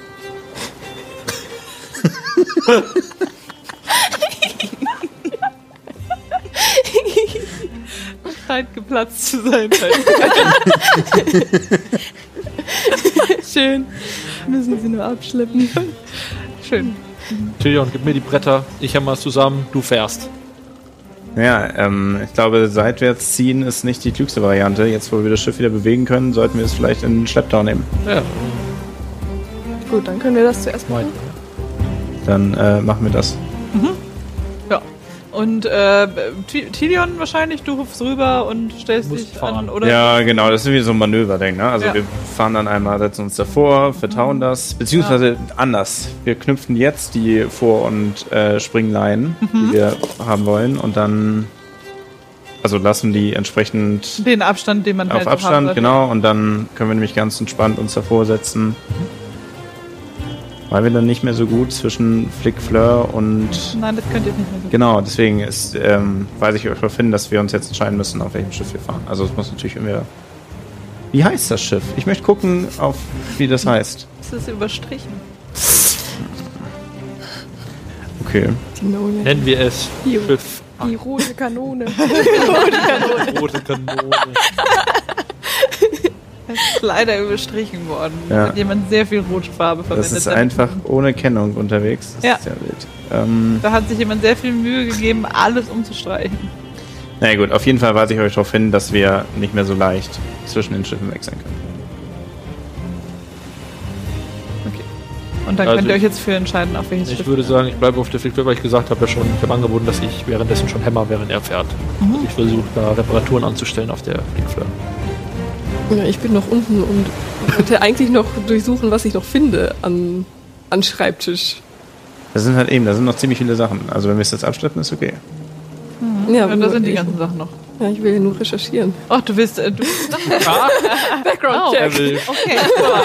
[8.47, 9.69] Scheint geplatzt zu sein.
[13.51, 13.85] Schön.
[14.47, 15.69] Müssen sie nur abschleppen.
[16.63, 16.95] Schön.
[17.59, 18.65] Tyrion, gib mir die Bretter.
[18.79, 19.65] Ich hämmer es zusammen.
[19.71, 20.29] Du fährst.
[21.35, 24.85] Ja, ähm, ich glaube, seitwärts ziehen ist nicht die klügste Variante.
[24.85, 27.63] Jetzt, wo wir das Schiff wieder bewegen können, sollten wir es vielleicht in den Schlepptau
[27.63, 27.83] nehmen.
[28.05, 28.21] Ja,
[29.91, 31.07] Gut, dann können wir das zuerst machen.
[32.25, 33.37] Dann äh, machen wir das.
[33.73, 33.89] Ja.
[35.31, 36.07] Und äh,
[36.47, 39.55] Ti- Tilion wahrscheinlich, du rufst rüber und stellst Musst dich fahren.
[39.55, 39.87] an, oder?
[39.87, 41.55] Ja, genau, das ist wie so ein Manöverding.
[41.55, 41.63] Ne?
[41.63, 41.93] Also Ja.
[41.93, 42.03] wir
[42.35, 46.09] fahren dann einmal, setzen uns davor, vertauen das, beziehungsweise anders.
[46.25, 51.47] Wir knüpfen jetzt die Vor- und äh, Springleinen, die wir haben wollen, und dann
[52.63, 55.33] also lassen die entsprechend Den Abstand, den man halt auf haben
[55.65, 58.75] Abstand, genau, und dann können wir nämlich ganz entspannt uns davor setzen.
[60.71, 64.31] Weil wir dann nicht mehr so gut zwischen Flick, Fleur und Nein, das könnt ihr
[64.31, 64.69] nicht mehr so.
[64.69, 68.21] Genau, deswegen ist, ähm, weiß ich euch darauf hin, dass wir uns jetzt entscheiden müssen,
[68.21, 69.01] auf welchem Schiff wir fahren.
[69.05, 69.97] Also es muss natürlich irgendwie.
[71.11, 71.83] Wie heißt das Schiff?
[71.97, 72.95] Ich möchte gucken, auf
[73.37, 74.07] wie das heißt.
[74.21, 75.11] Es ist überstrichen.
[78.25, 78.47] Okay.
[78.79, 78.85] Die.
[78.85, 80.21] Nennen wir es Jo.
[80.25, 81.85] Schiff Die rote Kanone.
[83.39, 84.09] Rote Kanone.
[84.33, 84.90] Es
[86.53, 88.13] ist leider überstrichen worden.
[88.29, 88.35] Ja.
[88.35, 90.11] Da hat jemand sehr viel rote Farbe verwendet.
[90.11, 92.13] Das ist einfach ohne Kennung unterwegs.
[92.15, 92.35] Das Ja.
[92.35, 92.87] ist ja wild.
[93.13, 96.37] Ähm, Da hat sich jemand sehr viel Mühe gegeben, alles umzustreichen.
[97.19, 99.65] na ja, gut, auf jeden Fall weise ich euch darauf hin, dass wir nicht mehr
[99.65, 100.11] so leicht
[100.45, 101.55] zwischen den Schiffen wechseln können.
[104.67, 104.83] Okay.
[105.47, 107.27] Und dann Also könnt ihr euch ich- jetzt für entscheiden, auf welches Ich Schiff.
[107.27, 109.53] würde sagen, ich bleibe auf der Flick, weil ich gesagt habe ja schon, ich habe
[109.53, 111.65] angeboten, dass ich währenddessen schon hämmer, während er fährt.
[111.99, 112.13] Mhm.
[112.13, 114.65] Also ich versuche da Reparaturen anzustellen auf der Flickfleur.
[115.95, 117.05] Ja, ich bin noch unten und
[117.57, 120.25] wollte eigentlich noch durchsuchen, was ich noch finde an,
[120.69, 121.57] an Schreibtisch.
[122.33, 123.81] Das sind halt eben, da sind noch ziemlich viele Sachen.
[123.91, 125.13] Also wenn wir es jetzt abschleppen, ist okay.
[126.29, 127.49] Ja, Ja, da sind die ich, ganzen Sachen noch.
[127.81, 128.93] ja, ich will ja nur recherchieren.
[129.09, 129.59] Ach, du willst.
[129.59, 129.83] Äh, du,
[131.25, 131.73] Background Oh.
[131.73, 131.97] check.
[131.97, 133.01] will okay, super.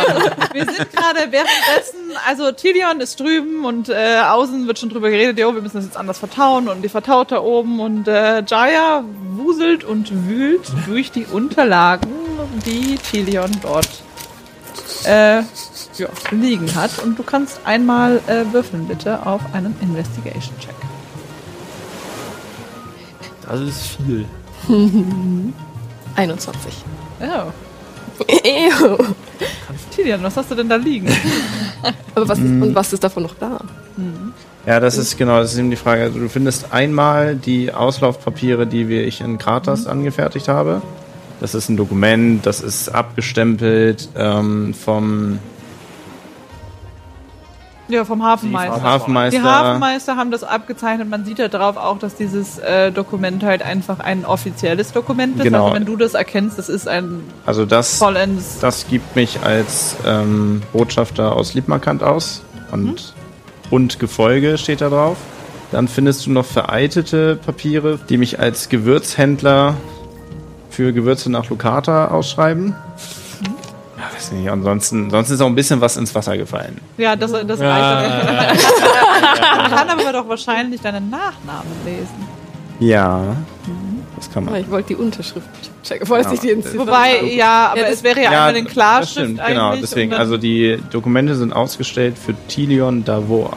[0.52, 1.96] Wir sind gerade währenddessen.
[2.26, 5.38] Also, Tilion ist drüben und äh, außen wird schon drüber geredet.
[5.40, 7.80] Jo, wir müssen das jetzt anders vertauen und die vertaut da oben.
[7.80, 9.02] Und äh, Jaya
[9.34, 12.08] wuselt und wühlt durch die Unterlagen,
[12.60, 13.88] die Tilion dort
[15.04, 16.98] äh, ja, liegen hat.
[16.98, 20.74] Und du kannst einmal äh, würfeln, bitte, auf einen Investigation-Check.
[23.48, 24.26] Das ist viel.
[26.16, 26.72] 21.
[27.20, 27.52] Oh.
[28.28, 28.98] Ew.
[29.94, 31.08] Tilion, was hast du denn da liegen?
[32.14, 33.60] Aber was ist, und was ist davon noch da?
[34.66, 36.02] Ja, das ist genau, das ist eben die Frage.
[36.02, 40.82] Also du findest einmal die Auslaufpapiere, die wir ich in Kratas angefertigt habe.
[41.40, 45.38] Das ist ein Dokument, das ist abgestempelt ähm, vom
[47.88, 48.82] Ja, vom Hafenmeister.
[48.82, 49.38] Hafenmeister.
[49.40, 51.08] Die Hafenmeister haben das abgezeichnet.
[51.08, 55.44] Man sieht ja darauf auch, dass dieses äh, Dokument halt einfach ein offizielles Dokument ist.
[55.44, 55.64] Genau.
[55.66, 58.58] Also wenn du das erkennst, das ist ein Also das, vollends.
[58.60, 63.14] das gibt mich als ähm, Botschafter aus Liebmarkant aus und,
[63.70, 65.16] und Gefolge steht da drauf.
[65.70, 69.74] Dann findest du noch vereitete Papiere, die mich als Gewürzhändler
[70.76, 72.74] für Gewürze nach Lucata ausschreiben.
[73.96, 76.76] Ja, weiß nicht, ansonsten, sonst ist auch ein bisschen was ins Wasser gefallen.
[76.98, 77.94] Ja, das, das Ja.
[77.94, 78.62] reicht.
[79.56, 82.36] Man kann aber doch wahrscheinlich deinen Nachnamen lesen.
[82.78, 83.34] Ja,
[84.16, 84.56] das kann man.
[84.56, 85.48] ich wollte die Unterschrift
[85.82, 88.38] checken, falls Ja, ich die entziffern Wobei, ja, aber Ja, das- es wäre ja, Ja,
[88.44, 89.54] einmal in das Klarschrift stimmt, eigentlich.
[89.56, 89.76] genau.
[89.76, 93.56] Deswegen, also die Dokumente sind ausgestellt für Tilion Davor.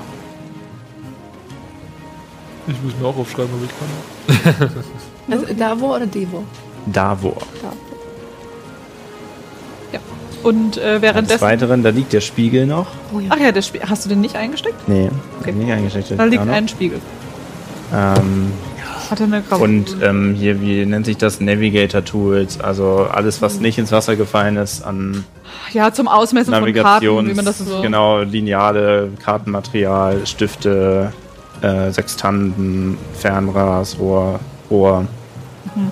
[2.68, 4.70] Ich muss mir auch aufschreiben, ob ich kann.
[5.32, 6.44] Also, Davor oder Devor?
[6.94, 7.38] Davor.
[10.42, 11.42] Und äh, Des währenddessen.
[11.42, 12.88] Weiteren, da liegt der Spiegel noch.
[13.14, 13.28] Oh ja.
[13.32, 14.88] Ach ja, der Spie hast du den nicht eingesteckt?
[14.88, 15.10] Nee,
[15.42, 15.52] Okay.
[15.52, 16.14] nicht eingeschickt.
[16.18, 17.00] Da liegt ein Spiegel.
[17.94, 18.54] Ähm,
[19.10, 19.60] Hat er eine Graue.
[19.60, 21.42] und ähm, hier, wie nennt sich das?
[21.42, 22.58] Navigator Tools.
[22.62, 25.26] Also alles, was nicht ins Wasser gefallen ist an
[25.74, 27.82] ja, zum Ausmessen von Karten, wie man das so.
[27.82, 31.12] genau, Lineale, Kartenmaterial, Stifte,
[31.62, 34.40] äh, Sextanten, Fernras, Rohr,
[34.72, 35.02] Rohr.
[35.76, 35.92] Mhm.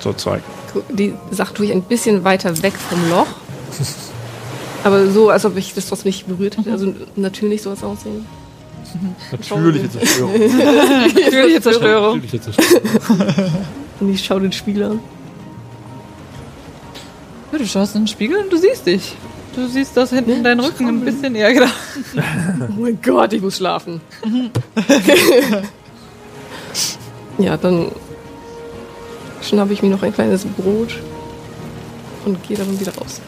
[0.00, 0.42] So Zeug.
[0.90, 3.26] Die Sache tue ich ein bisschen weiter weg vom Loch.
[4.84, 6.70] Aber so, als ob ich das trotzdem nicht berührt hätte.
[6.70, 8.26] Also natürlich sowas aussehen.
[9.32, 10.32] Natürliche Zerstörung.
[10.32, 12.20] Natürliche Zerstörung.
[12.20, 12.84] Natürliche Zerstörung.
[14.00, 15.00] Und ich schaue den Spiegel an.
[17.52, 19.14] Ja, du schaust in den Spiegel und du siehst dich.
[19.54, 21.66] Du siehst das hinten dein Rücken ein bisschen eher genau.
[22.76, 24.02] Oh mein Gott, ich muss schlafen.
[27.38, 27.90] ja, dann
[29.48, 31.00] schnappe ich mir noch ein kleines Brot
[32.24, 33.20] und gehe dann wieder raus.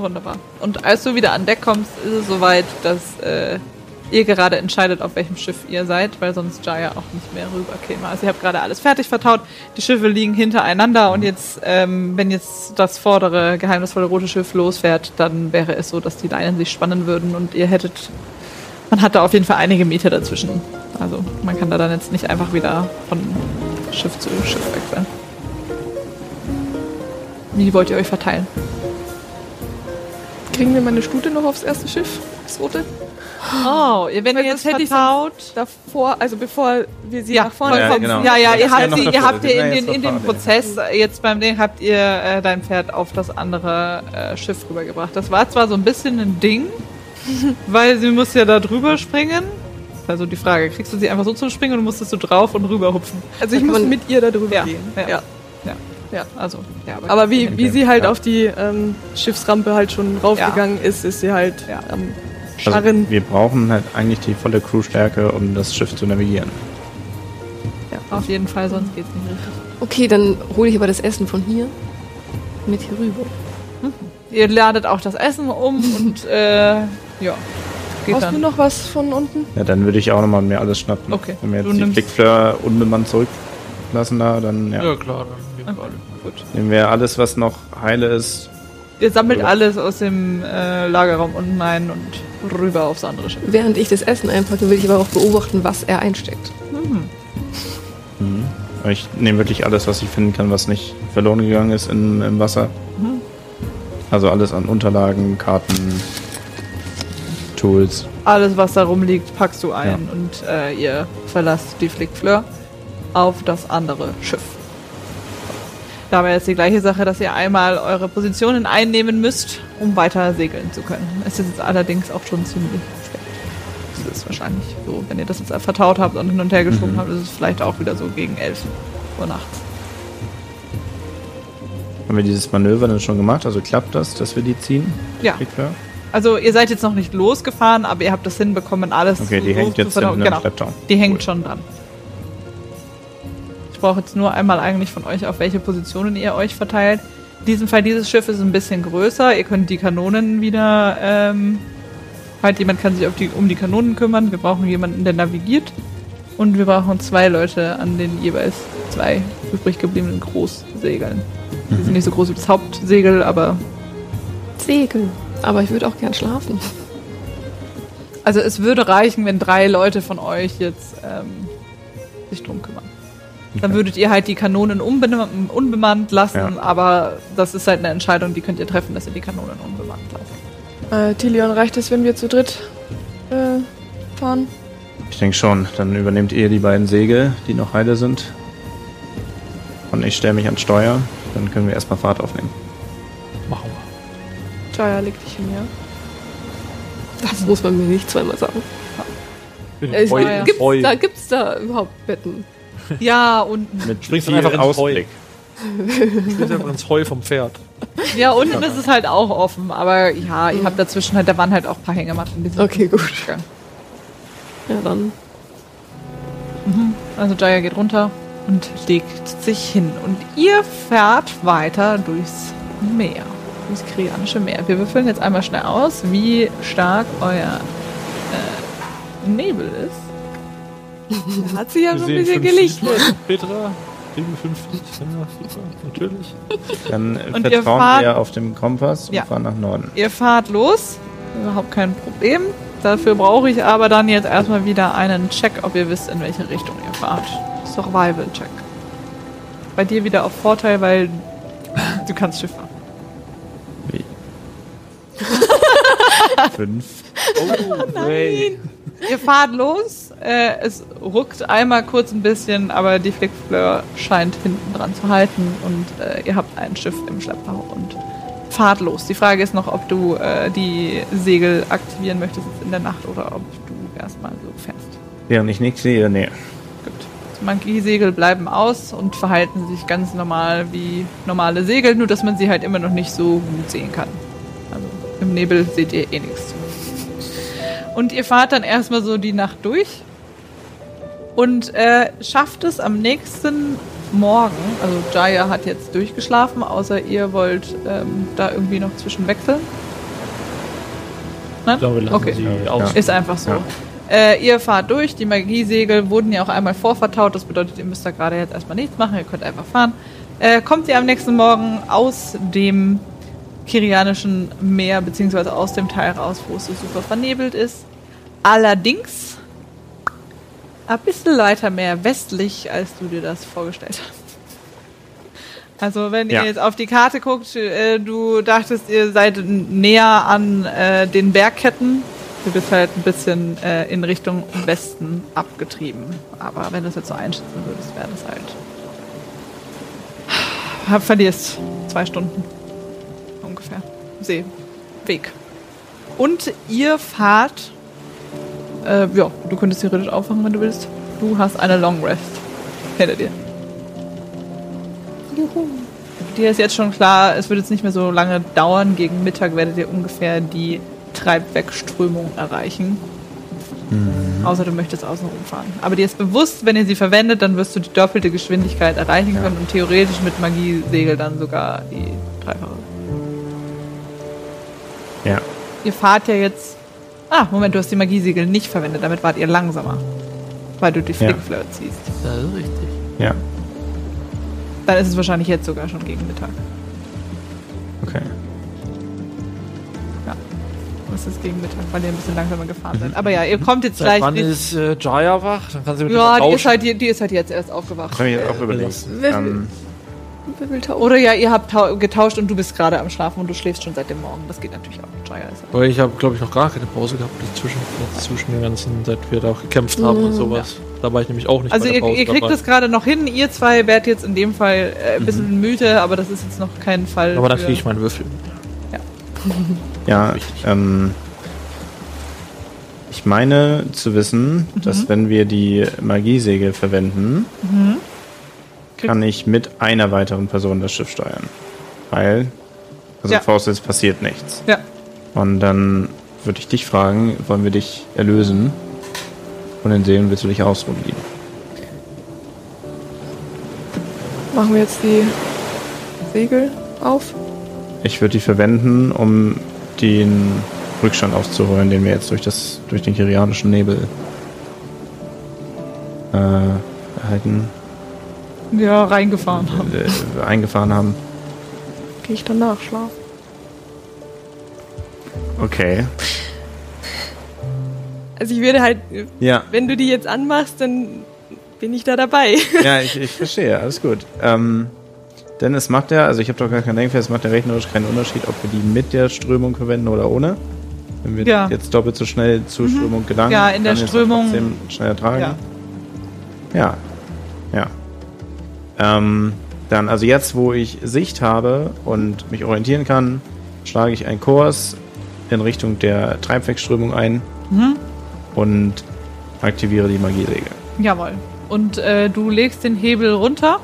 [0.00, 0.36] Wunderbar.
[0.60, 3.58] Und als du wieder an Deck kommst, ist es soweit, dass äh,
[4.10, 7.74] ihr gerade entscheidet, auf welchem Schiff ihr seid, weil sonst Jaya auch nicht mehr rüber
[7.86, 8.08] käme.
[8.08, 9.40] Also ihr habt gerade alles fertig vertaut,
[9.76, 15.12] die Schiffe liegen hintereinander und jetzt, ähm, wenn jetzt das vordere geheimnisvolle rote Schiff losfährt,
[15.16, 18.10] dann wäre es so, dass die Leinen sich spannen würden und ihr hättet,
[18.88, 20.60] man hat da auf jeden Fall einige Meter dazwischen.
[20.98, 23.20] Also man kann da dann jetzt nicht einfach wieder von
[23.92, 25.06] Schiff zu Schiff wechseln.
[27.52, 28.46] Wie wollt ihr euch verteilen?
[30.52, 32.18] Kriegen wir meine Stute noch aufs erste Schiff?
[32.44, 32.84] Das rote?
[33.66, 37.52] Oh, wenn ihr jetzt das hätte ich vertaut, Davor, also bevor wir sie Ja, nach
[37.52, 38.02] vorne Ja, kommen.
[38.02, 38.22] genau.
[38.22, 41.22] Ja, ja, ihr habt, sie, ihr habt ihr in, den, in dem Prozess, äh, jetzt
[41.22, 45.16] beim Ding, habt ihr äh, dein Pferd auf das andere äh, Schiff rübergebracht.
[45.16, 46.66] Das war zwar so ein bisschen ein Ding,
[47.66, 49.44] weil sie muss ja da drüber springen.
[50.10, 52.64] Also die Frage, kriegst du sie einfach so zum Springen oder musstest du drauf und
[52.64, 53.22] rüber hupfen?
[53.40, 54.80] Also ich kann muss mit ihr da drüber Ja, gehen.
[54.96, 55.08] ja.
[55.08, 55.22] Ja.
[56.12, 58.10] Ja, also, ja, Aber wie, wie sie halt ja.
[58.10, 61.78] auf die ähm, Schiffsrampe halt schon raufgegangen ist, ist sie halt Ja.
[61.88, 62.00] am
[62.58, 63.08] Also, Scharren.
[63.08, 66.50] wir brauchen halt eigentlich die volle Crewstärke, um das Schiff zu navigieren.
[68.10, 69.52] auf jeden Fall, sonst geht's nicht richtig.
[69.78, 71.66] Okay, dann hole ich aber das Essen von hier
[72.66, 73.22] mit hier rüber.
[74.32, 76.74] Ihr ladet auch das Essen um und äh,
[77.20, 77.34] ja,
[78.06, 78.40] geht Brauchst du dann.
[78.40, 79.46] noch was von unten?
[79.56, 81.12] Ja, dann würde ich auch nochmal mir alles schnappen.
[81.12, 81.36] Okay.
[81.42, 85.64] Wenn wir Du jetzt die nimmst- Flickfleur unbemannt zurücklassen da, dann ja, Ja, klar, dann
[85.66, 85.92] nehmen wir alle.
[86.22, 86.44] Gut.
[86.54, 88.50] nehmen wir alles, was noch heile ist.
[89.00, 89.48] Ihr sammelt Rüber.
[89.48, 93.40] alles aus dem äh, Lagerraum unten ein und rüber aufs andere Schiff.
[93.46, 96.52] Während ich das Essen einpacke, will ich aber auch beobachten, was er einsteckt.
[98.18, 98.44] Mhm.
[98.90, 102.38] Ich nehme wirklich alles, was ich finden kann, was nicht verloren gegangen ist im, im
[102.38, 102.68] Wasser.
[102.98, 103.20] Mhm.
[104.10, 105.74] Also alles an Unterlagen, Karten,
[107.60, 108.06] Tools.
[108.24, 112.44] Alles, was da rumliegt, packst du ein und äh, ihr verlasst die Flickfleur
[113.14, 114.40] auf das andere Schiff.
[116.10, 120.72] Dabei ist die gleiche Sache, dass ihr einmal eure Positionen einnehmen müsst, um weiter segeln
[120.72, 121.06] zu können.
[121.26, 123.20] Es ist jetzt allerdings auch schon ziemlich spät.
[124.10, 126.94] Es ist wahrscheinlich so, wenn ihr das jetzt vertaut habt und hin und her geschoben
[126.94, 126.98] Mhm.
[126.98, 128.62] habt, ist es vielleicht auch wieder so gegen 11
[129.20, 129.58] Uhr nachts.
[132.08, 133.46] Haben wir dieses Manöver dann schon gemacht?
[133.46, 134.92] Also klappt das, dass wir die ziehen?
[135.22, 135.70] Ja, Flickfleur?
[136.12, 139.52] Also ihr seid jetzt noch nicht losgefahren, aber ihr habt das hinbekommen, alles Okay, die
[139.54, 140.40] so hängt zu jetzt in Genau.
[140.40, 140.72] Schlepptau.
[140.88, 141.20] Die hängt Cool.
[141.22, 141.58] schon dran.
[143.72, 147.00] Ich brauche jetzt nur einmal eigentlich von euch, auf welche Positionen ihr euch verteilt.
[147.40, 149.34] In diesem Fall, dieses Schiff ist ein bisschen größer.
[149.36, 150.98] Ihr könnt die Kanonen wieder.
[151.00, 151.58] Ähm,
[152.42, 154.30] halt, jemand kann sich auf die, um die Kanonen kümmern.
[154.30, 155.72] Wir brauchen jemanden, der navigiert.
[156.36, 158.54] Und wir brauchen zwei Leute an den jeweils
[158.90, 161.22] zwei übrig gebliebenen Großsegeln.
[161.70, 163.56] Die sind nicht so groß wie das Hauptsegel, aber.
[164.58, 165.08] Segel.
[165.42, 166.58] Aber ich würde auch gern schlafen.
[168.24, 171.48] Also, es würde reichen, wenn drei Leute von euch jetzt ähm,
[172.30, 172.84] sich drum kümmern.
[173.54, 173.74] Dann Okay.
[173.74, 175.08] würdet ihr halt die Kanonen unbe
[175.52, 176.62] unbemannt lassen, Ja.
[176.62, 180.02] aber das ist halt eine Entscheidung, die könnt ihr treffen, dass ihr die Kanonen unbemannt
[180.12, 180.92] lasst.
[180.92, 182.60] Äh, Tilion, reicht es, wenn wir zu dritt
[183.30, 183.58] äh,
[184.18, 184.46] fahren?
[185.10, 185.66] Ich denke schon.
[185.76, 188.32] Dann übernehmt ihr die beiden Segel, die noch heile sind.
[189.90, 191.00] Und ich stelle mich ans Steuer.
[191.34, 192.50] Dann können wir erstmal Fahrt aufnehmen.
[194.80, 195.62] Jaya, leg dich hin, ja.
[197.28, 198.62] Das muss man mir nicht zweimal sagen.
[199.82, 200.44] In Äh, Heu- ja, ja.
[200.44, 200.80] Gibt's, Heu.
[200.82, 202.44] da, gibt's da überhaupt Betten?
[202.98, 203.86] Ja, unten.
[203.86, 205.06] Mit Springst dann einfach ins Ausblick.
[205.86, 207.52] Springst einfach ins Heu vom Pferd.
[208.16, 211.52] Ja, unten ist es halt auch offen, aber ja, ihr habt dazwischen halt, da waren
[211.52, 212.42] halt auch ein paar Hängematten.
[212.42, 213.00] Die sind Okay, gut.
[213.20, 213.44] gegangen.
[214.68, 215.12] Ja, dann.
[217.16, 218.10] Also Jaya geht runter
[218.48, 219.92] und legt sich hin.
[220.04, 222.52] Und ihr fährt weiter durchs
[222.96, 223.24] Meer.
[223.70, 224.64] Durchs Koreanische Meer.
[224.66, 227.60] Wir würfeln jetzt einmal schnell aus, wie stark euer
[228.34, 231.54] äh, Nebel ist.
[231.56, 233.14] Hat sie ja schon ein bisschen 50 gelichtet.
[233.28, 233.70] Petra,
[234.14, 234.80] kriegen wir 50.
[235.00, 236.34] Ja, super, natürlich.
[236.90, 239.24] Dann Und ihr vertrauen fahrt- wir auf dem Kompass und Ja.
[239.24, 239.90] fahren nach Norden.
[239.94, 240.98] Ihr fahrt los,
[241.40, 242.42] überhaupt kein Problem.
[242.82, 246.48] Dafür brauche ich aber dann jetzt erstmal wieder einen Check, ob ihr wisst, in welche
[246.48, 247.26] Richtung ihr fahrt.
[247.66, 248.48] Survival-Check.
[249.76, 251.08] Bei dir wieder auf Vorteil, weil
[252.08, 252.68] du kannst Schiff fahren.
[256.60, 256.84] Fünf.
[257.40, 258.58] Oh, nein.
[259.08, 264.74] Ihr fahrt los, äh, es ruckt einmal kurz ein bisschen, aber die Flickfleur scheint hinten
[264.74, 267.96] dran zu halten und äh, ihr habt ein Schiff im Schlepptau und
[268.50, 269.06] fahrt los.
[269.06, 273.08] Die Frage ist noch, ob du äh, die Segel aktivieren möchtest jetzt in der Nacht
[273.08, 274.98] oder ob du erstmal so fährst.
[275.28, 276.26] Während ich nichts sehe, nee.
[276.84, 276.92] Gut.
[277.40, 282.36] Die Monkey-Segel bleiben aus und verhalten sich ganz normal wie normale Segel, nur dass man
[282.36, 284.08] sie halt immer noch nicht so gut sehen kann.
[285.20, 286.54] Im Nebel seht ihr eh nichts.
[287.94, 289.88] Und ihr fahrt dann erstmal so die Nacht durch
[291.36, 293.76] und äh, schafft es am nächsten
[294.12, 299.60] Morgen, also Jaya hat jetzt durchgeschlafen, außer ihr wollt ähm, da irgendwie noch zwischen wechseln.
[301.64, 301.74] Nein?
[301.76, 302.32] Ich glaube, lassen Okay.
[302.32, 302.90] sie Ja.
[302.94, 303.50] Ist einfach so.
[303.50, 303.60] Ja.
[304.10, 308.04] Äh, ihr fahrt durch, die Magiesegel wurden ja auch einmal vorvertaut, das bedeutet, ihr müsst
[308.04, 309.92] da gerade jetzt erstmal nichts machen, ihr könnt einfach fahren.
[310.40, 312.98] Äh, kommt ihr am nächsten Morgen aus dem
[313.66, 317.84] Kirianischen Meer, beziehungsweise aus dem Teil raus, wo es so super vernebelt ist.
[318.42, 319.36] Allerdings
[320.86, 324.20] ein bisschen weiter mehr westlich, als du dir das vorgestellt hast.
[325.82, 326.42] Also wenn Ja.
[326.42, 331.32] ihr jetzt auf die Karte guckt, äh, du dachtest, ihr seid näher an äh, den
[331.32, 332.02] Bergketten.
[332.44, 336.04] Du bist halt ein bisschen äh, in Richtung Westen abgetrieben.
[336.38, 338.42] Aber wenn du es jetzt so einschätzen würdest, wäre das halt...
[340.90, 341.58] Hab, verlierst
[341.88, 342.42] zwei Stunden.
[344.20, 345.32] Seeweg.
[346.18, 347.72] Und ihr fahrt...
[348.86, 350.88] Äh, ja, du könntest theoretisch aufwachen, wenn du willst.
[351.20, 352.20] Du hast eine Long Rest
[352.98, 353.30] hinter dir.
[356.36, 358.96] dir ist jetzt schon klar, es wird jetzt nicht mehr so lange dauern.
[358.96, 360.80] Gegen Mittag werdet ihr ungefähr die
[361.14, 362.96] Treibwegströmung erreichen.
[364.44, 365.66] Außer du möchtest außenrum fahren.
[365.82, 369.34] Aber dir ist bewusst, wenn ihr sie verwendet, dann wirst du die doppelte Geschwindigkeit erreichen
[369.34, 372.06] können und theoretisch mit Magiesegel dann sogar die
[372.44, 372.76] dreifache.
[375.24, 375.38] Ja.
[375.84, 376.76] Ihr fahrt ja jetzt.
[377.28, 379.96] Ah, Moment, du hast die Magiesegel nicht verwendet, damit wart ihr langsamer.
[380.80, 381.18] Weil du die Ja.
[381.18, 381.98] Flickflirt ziehst.
[382.24, 382.88] Das ist richtig.
[383.18, 383.34] Ja.
[384.86, 386.48] Dann ist es wahrscheinlich jetzt sogar schon gegen Mittag.
[388.02, 388.20] Okay.
[391.12, 393.16] Es ist gegen Mittag, weil ihr ein bisschen langsamer gefahren seid.
[393.16, 394.20] Aber ja, ihr kommt jetzt Seit gleich.
[394.22, 395.62] wann nicht- ist äh, Jaya wach?
[395.72, 397.70] Dann kann sie mit ja, dem die ist, halt, die, die ist halt jetzt erst
[397.70, 398.12] aufgewacht.
[398.12, 399.20] Das habe ich jetzt auch Äh.
[399.20, 399.68] Wer- Ähm?
[400.94, 403.82] Oder ja, ihr habt tau- getauscht und du bist gerade am Schlafen und du schläfst
[403.84, 404.42] schon seit dem Morgen.
[404.48, 405.28] Das geht natürlich auch.
[405.28, 407.78] Jaya ist Aber ich habe, glaube ich, noch gar keine Pause gehabt zwischen,
[408.18, 410.76] zwischen den ganzen, seit wir da auch gekämpft haben und sowas.
[411.02, 412.52] Da war ich nämlich auch nicht Also bei der ihr, Pause ihr kriegt dabei.
[412.52, 413.26] das gerade noch hin.
[413.26, 416.58] Ihr zwei werdet jetzt in dem Fall äh, ein bisschen müde, aber das ist jetzt
[416.60, 417.36] noch kein Fall.
[417.38, 418.26] Aber dann kriege ich meinen Würfel.
[420.06, 420.34] ja,
[420.66, 421.12] ähm,
[423.10, 424.80] ich meine zu wissen, Mhm.
[424.82, 427.46] dass wenn wir die Magiesegel verwenden,
[429.02, 431.44] kann ich mit einer weiteren Person das Schiff steuern.
[432.10, 432.46] Weil,
[433.22, 433.40] also Ja.
[433.40, 434.62] vorausgesetzt passiert nichts.
[434.66, 434.78] Ja.
[435.34, 436.08] Und dann
[436.44, 438.72] würde ich dich fragen, wollen wir dich erlösen?
[439.82, 441.16] Von den Seelen willst du dich ausruhen lieben?
[444.54, 445.22] Machen wir jetzt die
[446.32, 446.70] Segel
[447.02, 447.34] auf?
[448.02, 449.56] Ich würde die verwenden, um
[450.00, 450.50] den
[451.02, 453.96] Rückstand aufzuholen, den wir jetzt durch, das, durch den kirianischen Nebel
[456.32, 456.36] äh,
[457.22, 457.68] erhalten,
[458.72, 459.92] Ja, reingefahren haben.
[459.94, 461.14] äh, eingefahren haben.
[462.22, 463.10] Gehe ich danach schlafen?
[465.62, 466.04] Okay.
[468.38, 468.98] Also ich würde halt,
[469.38, 471.06] Ja, wenn du die jetzt anmachst, dann
[471.78, 472.54] bin ich da dabei.
[472.82, 474.18] ja ich, ich verstehe, alles gut.
[474.42, 474.86] Ähm,
[475.60, 477.86] denn es macht ja, also ich habe doch gar keinen Denkfest, es macht ja rechnerisch
[477.92, 480.56] keinen Unterschied, ob wir die mit der Strömung verwenden oder ohne.
[481.22, 481.68] Wenn wir Ja.
[481.68, 485.40] jetzt doppelt so schnell zur Strömung gelangen, Ja, in der Strömung- trotzdem schneller tragen.
[485.42, 485.54] Ja.
[486.72, 486.96] Ja.
[487.74, 487.86] Ja.
[489.00, 489.52] Ähm,
[489.88, 493.40] dann, also jetzt, wo ich Sicht habe und mich orientieren kann,
[493.84, 494.96] schlage ich einen Kurs
[495.50, 497.96] in Richtung der Treibwegströmung ein Mhm.
[498.54, 498.94] und
[499.62, 500.62] aktiviere die Magiesegel.
[500.98, 501.32] Jawohl.
[501.68, 503.78] Und äh, du legst den Hebel runter.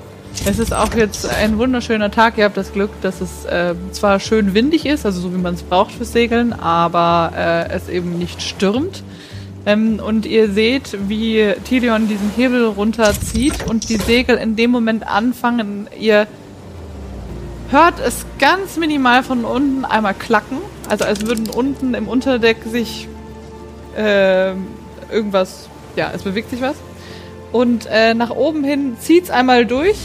[0.45, 2.37] Es ist auch jetzt ein wunderschöner Tag.
[2.37, 5.55] Ihr habt das Glück, dass es äh, zwar schön windig ist, also so wie man
[5.55, 9.03] es braucht fürs Segeln, aber äh, es eben nicht stürmt.
[9.67, 15.07] Ähm, und ihr seht, wie Tilion diesen Hebel runterzieht und die Segel in dem Moment
[15.07, 15.89] anfangen.
[15.99, 16.29] Ihr
[17.71, 20.59] hört es ganz minimal von unten einmal klacken.
[20.89, 23.09] Also als würden unten im Unterdeck sich
[23.97, 24.69] ähm,
[25.11, 26.77] irgendwas, ja, es bewegt sich was.
[27.51, 29.97] Und äh, nach oben hin zieht's einmal durch.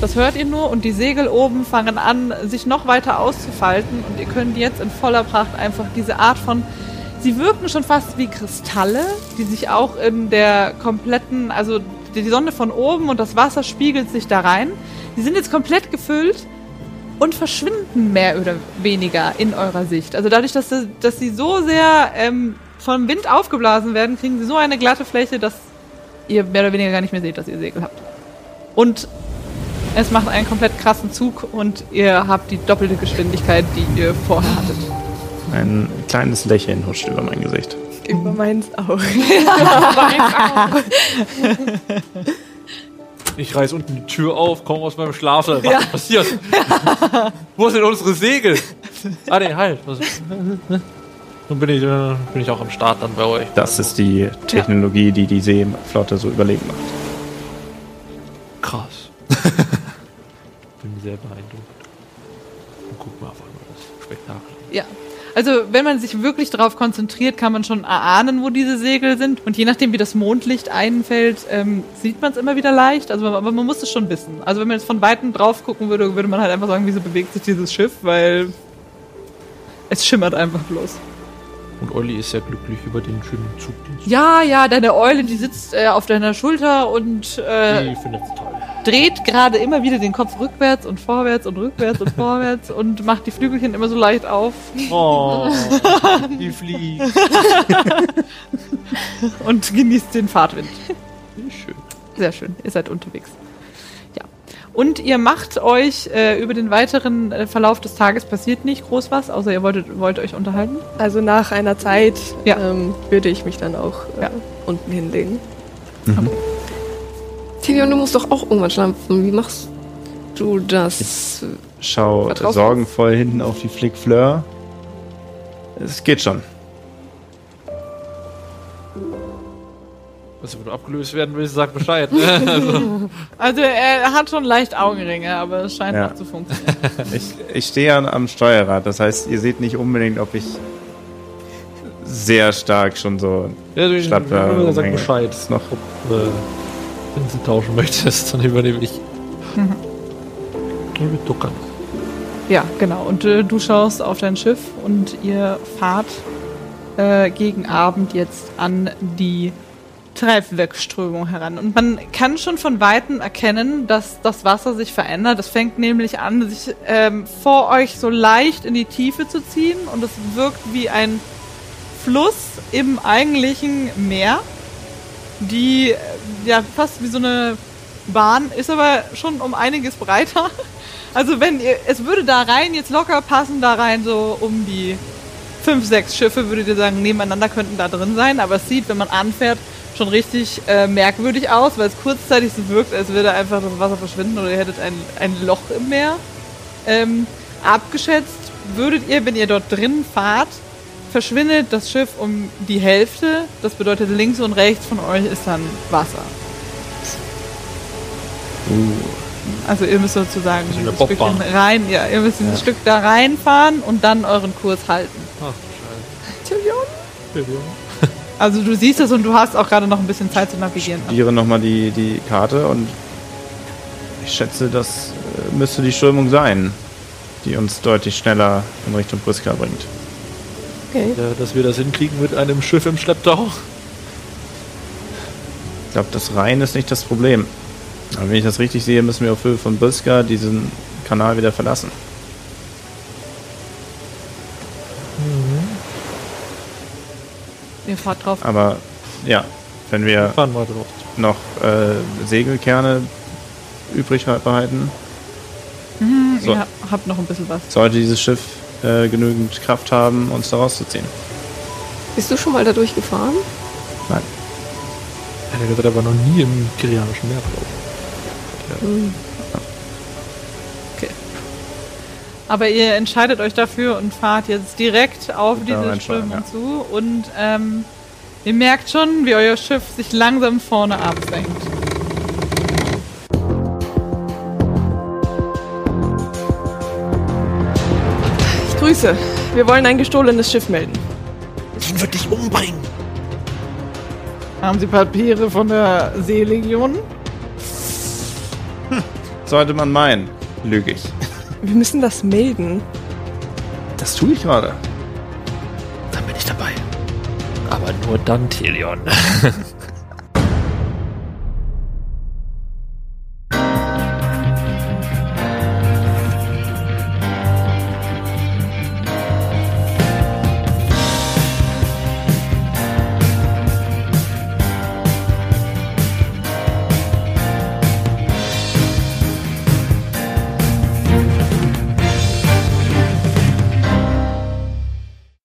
[0.00, 4.20] Das hört ihr nur und die Segel oben fangen an, sich noch weiter auszufalten und
[4.20, 6.62] ihr könnt jetzt in voller Pracht einfach diese Art von
[7.20, 9.04] Sie wirken schon fast wie Kristalle,
[9.36, 11.80] die sich auch in der kompletten, also
[12.14, 14.70] die Sonne von oben und das Wasser spiegelt sich da rein.
[15.16, 16.46] Die sind jetzt komplett gefüllt
[17.18, 20.14] und verschwinden mehr oder weniger in eurer Sicht.
[20.14, 24.46] Also dadurch, dass sie, dass sie so sehr ähm, vom Wind aufgeblasen werden, kriegen sie
[24.46, 25.54] so eine glatte Fläche, dass
[26.28, 28.00] ihr mehr oder weniger gar nicht mehr seht, dass ihr Segel habt.
[28.76, 29.08] Und
[29.96, 34.54] es macht einen komplett krassen Zug und ihr habt die doppelte Geschwindigkeit, die ihr vorher
[34.54, 34.97] hattet.
[35.52, 37.76] Ein kleines Lächeln huscht über mein Gesicht.
[38.08, 38.98] Über meins auch.
[43.38, 45.46] Ich reiß unten die Tür auf, komme aus meinem Schlaf.
[45.46, 46.26] Was ist passiert?
[47.56, 48.58] Wo sind unsere Segel?
[49.30, 49.78] Ah, nee, halt.
[49.86, 53.46] Nun bin ich, äh, bin ich auch am Start dann bei euch.
[53.54, 56.78] Das ist die Technologie, die die Seeflotte so überlegen macht.
[58.60, 59.08] Krass.
[60.82, 61.86] bin sehr beeindruckt.
[62.90, 64.42] Und guck mal einfach nur das Spektakel.
[64.72, 64.82] Ja.
[65.38, 69.46] Also, wenn man sich wirklich darauf konzentriert, kann man schon erahnen, wo diese Segel sind.
[69.46, 73.12] Und je nachdem, wie das Mondlicht einfällt, ähm, sieht man es immer wieder leicht.
[73.12, 74.42] Also, aber man muss es schon wissen.
[74.44, 76.98] Also, wenn man jetzt von Weitem drauf gucken würde, würde man halt einfach sagen, wieso
[76.98, 78.52] bewegt sich dieses Schiff, weil
[79.90, 80.96] es schimmert einfach bloß.
[81.82, 85.22] Und Olli ist ja glücklich über den schönen Zug, den sie Ja, ja, deine Eule,
[85.22, 88.48] die sitzt äh, auf deiner Schulter und äh, Die findet es toll.
[88.84, 93.26] Dreht gerade immer wieder den Kopf rückwärts und vorwärts und rückwärts und vorwärts und macht
[93.26, 94.52] die Flügelchen immer so leicht auf
[94.90, 95.48] Oh,
[96.38, 97.02] die fliegt.
[99.46, 100.68] und genießt den Fahrtwind.
[101.64, 101.74] Schön.
[102.16, 103.30] Sehr schön, ihr seid unterwegs.
[104.16, 104.24] Ja.
[104.72, 109.10] Und ihr macht euch äh, über den weiteren äh, Verlauf des Tages passiert nicht groß
[109.10, 110.76] was, außer ihr wolltet, wollt euch unterhalten.
[110.98, 112.14] Also nach einer Zeit
[112.44, 112.56] Ja.
[112.58, 114.30] ähm, würde ich mich dann auch äh, Ja.
[114.66, 115.38] unten hinlegen.
[117.62, 119.26] Tilion, du musst doch auch irgendwann schlafen.
[119.26, 119.68] Wie machst
[120.36, 121.44] du das?
[121.80, 124.44] Schau Vertraust du sorgenvoll hinten auf die Flick Fleur.
[125.80, 126.42] Es geht schon.
[130.40, 132.10] Also, wenn du abgelöst werden willst, sag Bescheid.
[132.12, 132.20] ne?
[132.46, 136.08] also, Also er hat schon leicht Augenringe, aber es scheint Ja.
[136.08, 136.76] noch zu funktionieren.
[137.12, 140.44] Ich, ich stehe ja am Steuerrad, das heißt, ihr seht nicht unbedingt, ob ich
[142.04, 144.90] sehr stark schon so ja, du schlapp sag.
[144.92, 145.30] Bescheid.
[145.30, 146.28] Ist noch Ob äh,
[147.18, 148.92] wenn du tauschen möchtest, dann übernehme ich.
[149.56, 149.74] Mhm.
[151.00, 151.52] Mit Duckern.
[152.48, 153.04] Ja, genau.
[153.04, 156.06] Und äh, du schaust auf dein Schiff und ihr fahrt
[156.96, 159.52] äh, gegen Abend jetzt an die
[160.14, 161.58] Treibwegströmung heran.
[161.58, 165.38] Und man kann schon von Weitem erkennen, dass das Wasser sich verändert.
[165.38, 169.78] Es fängt nämlich an, sich ähm, vor euch so leicht in die Tiefe zu ziehen
[169.92, 171.20] und es wirkt wie ein
[172.02, 172.34] Fluss
[172.72, 174.40] im eigentlichen Meer,
[175.40, 175.94] die
[176.44, 177.56] ja fast wie so eine
[178.08, 180.50] Bahn ist, aber schon um einiges breiter.
[181.14, 184.96] Also wenn ihr, es würde da rein jetzt locker passen, da rein so um die
[185.62, 188.98] fünf, sechs Schiffe, würdet ihr sagen, nebeneinander könnten da drin sein, aber es sieht, wenn
[188.98, 189.58] man anfährt,
[189.96, 193.96] schon richtig äh, merkwürdig aus, weil es kurzzeitig so wirkt, als würde einfach das Wasser
[193.96, 196.16] verschwinden oder ihr hättet ein, ein Loch im Meer.
[196.86, 197.26] Ähm,
[197.64, 200.48] abgeschätzt würdet ihr, wenn ihr dort drin fahrt,
[201.10, 203.44] verschwindet das Schiff um die Hälfte.
[203.62, 206.22] Das bedeutet, links und rechts von euch ist dann Wasser.
[209.66, 211.40] Also ihr müsst sozusagen ein Stückchen Bobbahn.
[211.52, 215.20] rein, ja, ihr müsst ein Stück da reinfahren und dann euren Kurs halten.
[215.40, 215.52] Ach,
[216.44, 216.60] scheiße.
[218.38, 221.02] Also du siehst es und du hast auch gerade noch ein bisschen Zeit zu navigieren.
[221.06, 222.86] studiere nochmal die, die Karte und
[224.24, 225.10] ich schätze, das
[225.52, 226.72] äh, müsste die Strömung sein,
[227.44, 229.84] die uns deutlich schneller in Richtung Briska bringt.
[230.90, 231.12] Okay.
[231.16, 233.48] Ja, dass wir das hinkriegen mit einem Schiff im Schlepptau.
[235.88, 237.46] Ich glaube, das Rhein ist nicht das Problem.
[238.16, 240.70] Aber wenn ich das richtig sehe, müssen wir auf Höhe von Briska diesen
[241.06, 241.90] Kanal wieder verlassen.
[247.86, 248.38] Ihr fahrt drauf.
[248.42, 248.76] Aber
[249.26, 249.44] ja,
[249.90, 250.86] wenn wir Fahren wir drauf.
[251.16, 253.02] noch äh, Segelkerne
[253.94, 254.90] übrig behalten,
[256.42, 256.52] so.
[256.52, 257.60] Ihr habt noch ein bisschen was.
[257.68, 258.40] sollte dieses Schiff
[258.82, 261.04] äh, genügend Kraft haben, uns da rauszuziehen.
[262.16, 263.34] Bist du schon mal da durchgefahren?
[264.08, 264.22] Nein.
[265.52, 269.14] Ja, der wird aber noch nie im Kirianischen Meer gelaufen.
[272.48, 276.44] Aber ihr entscheidet euch dafür und fahrt jetzt direkt auf Da diese Strömung ja.
[276.44, 277.84] zu und ähm,
[278.44, 281.87] ihr merkt schon, wie euer Schiff sich langsam vorne absenkt.
[288.98, 289.16] Grüße.
[289.54, 290.92] Wir wollen ein gestohlenes Schiff melden.
[291.88, 292.80] Den wird dich umbringen.
[294.60, 296.98] Haben Sie Papiere von der Seelegion?
[299.44, 300.28] Sollte man meinen,
[300.64, 301.04] lüge ich.
[301.62, 302.82] Wir müssen das melden.
[303.96, 304.74] Das tue ich gerade.
[306.12, 306.72] Dann bin ich dabei.
[307.70, 309.00] Aber nur dann, Telion.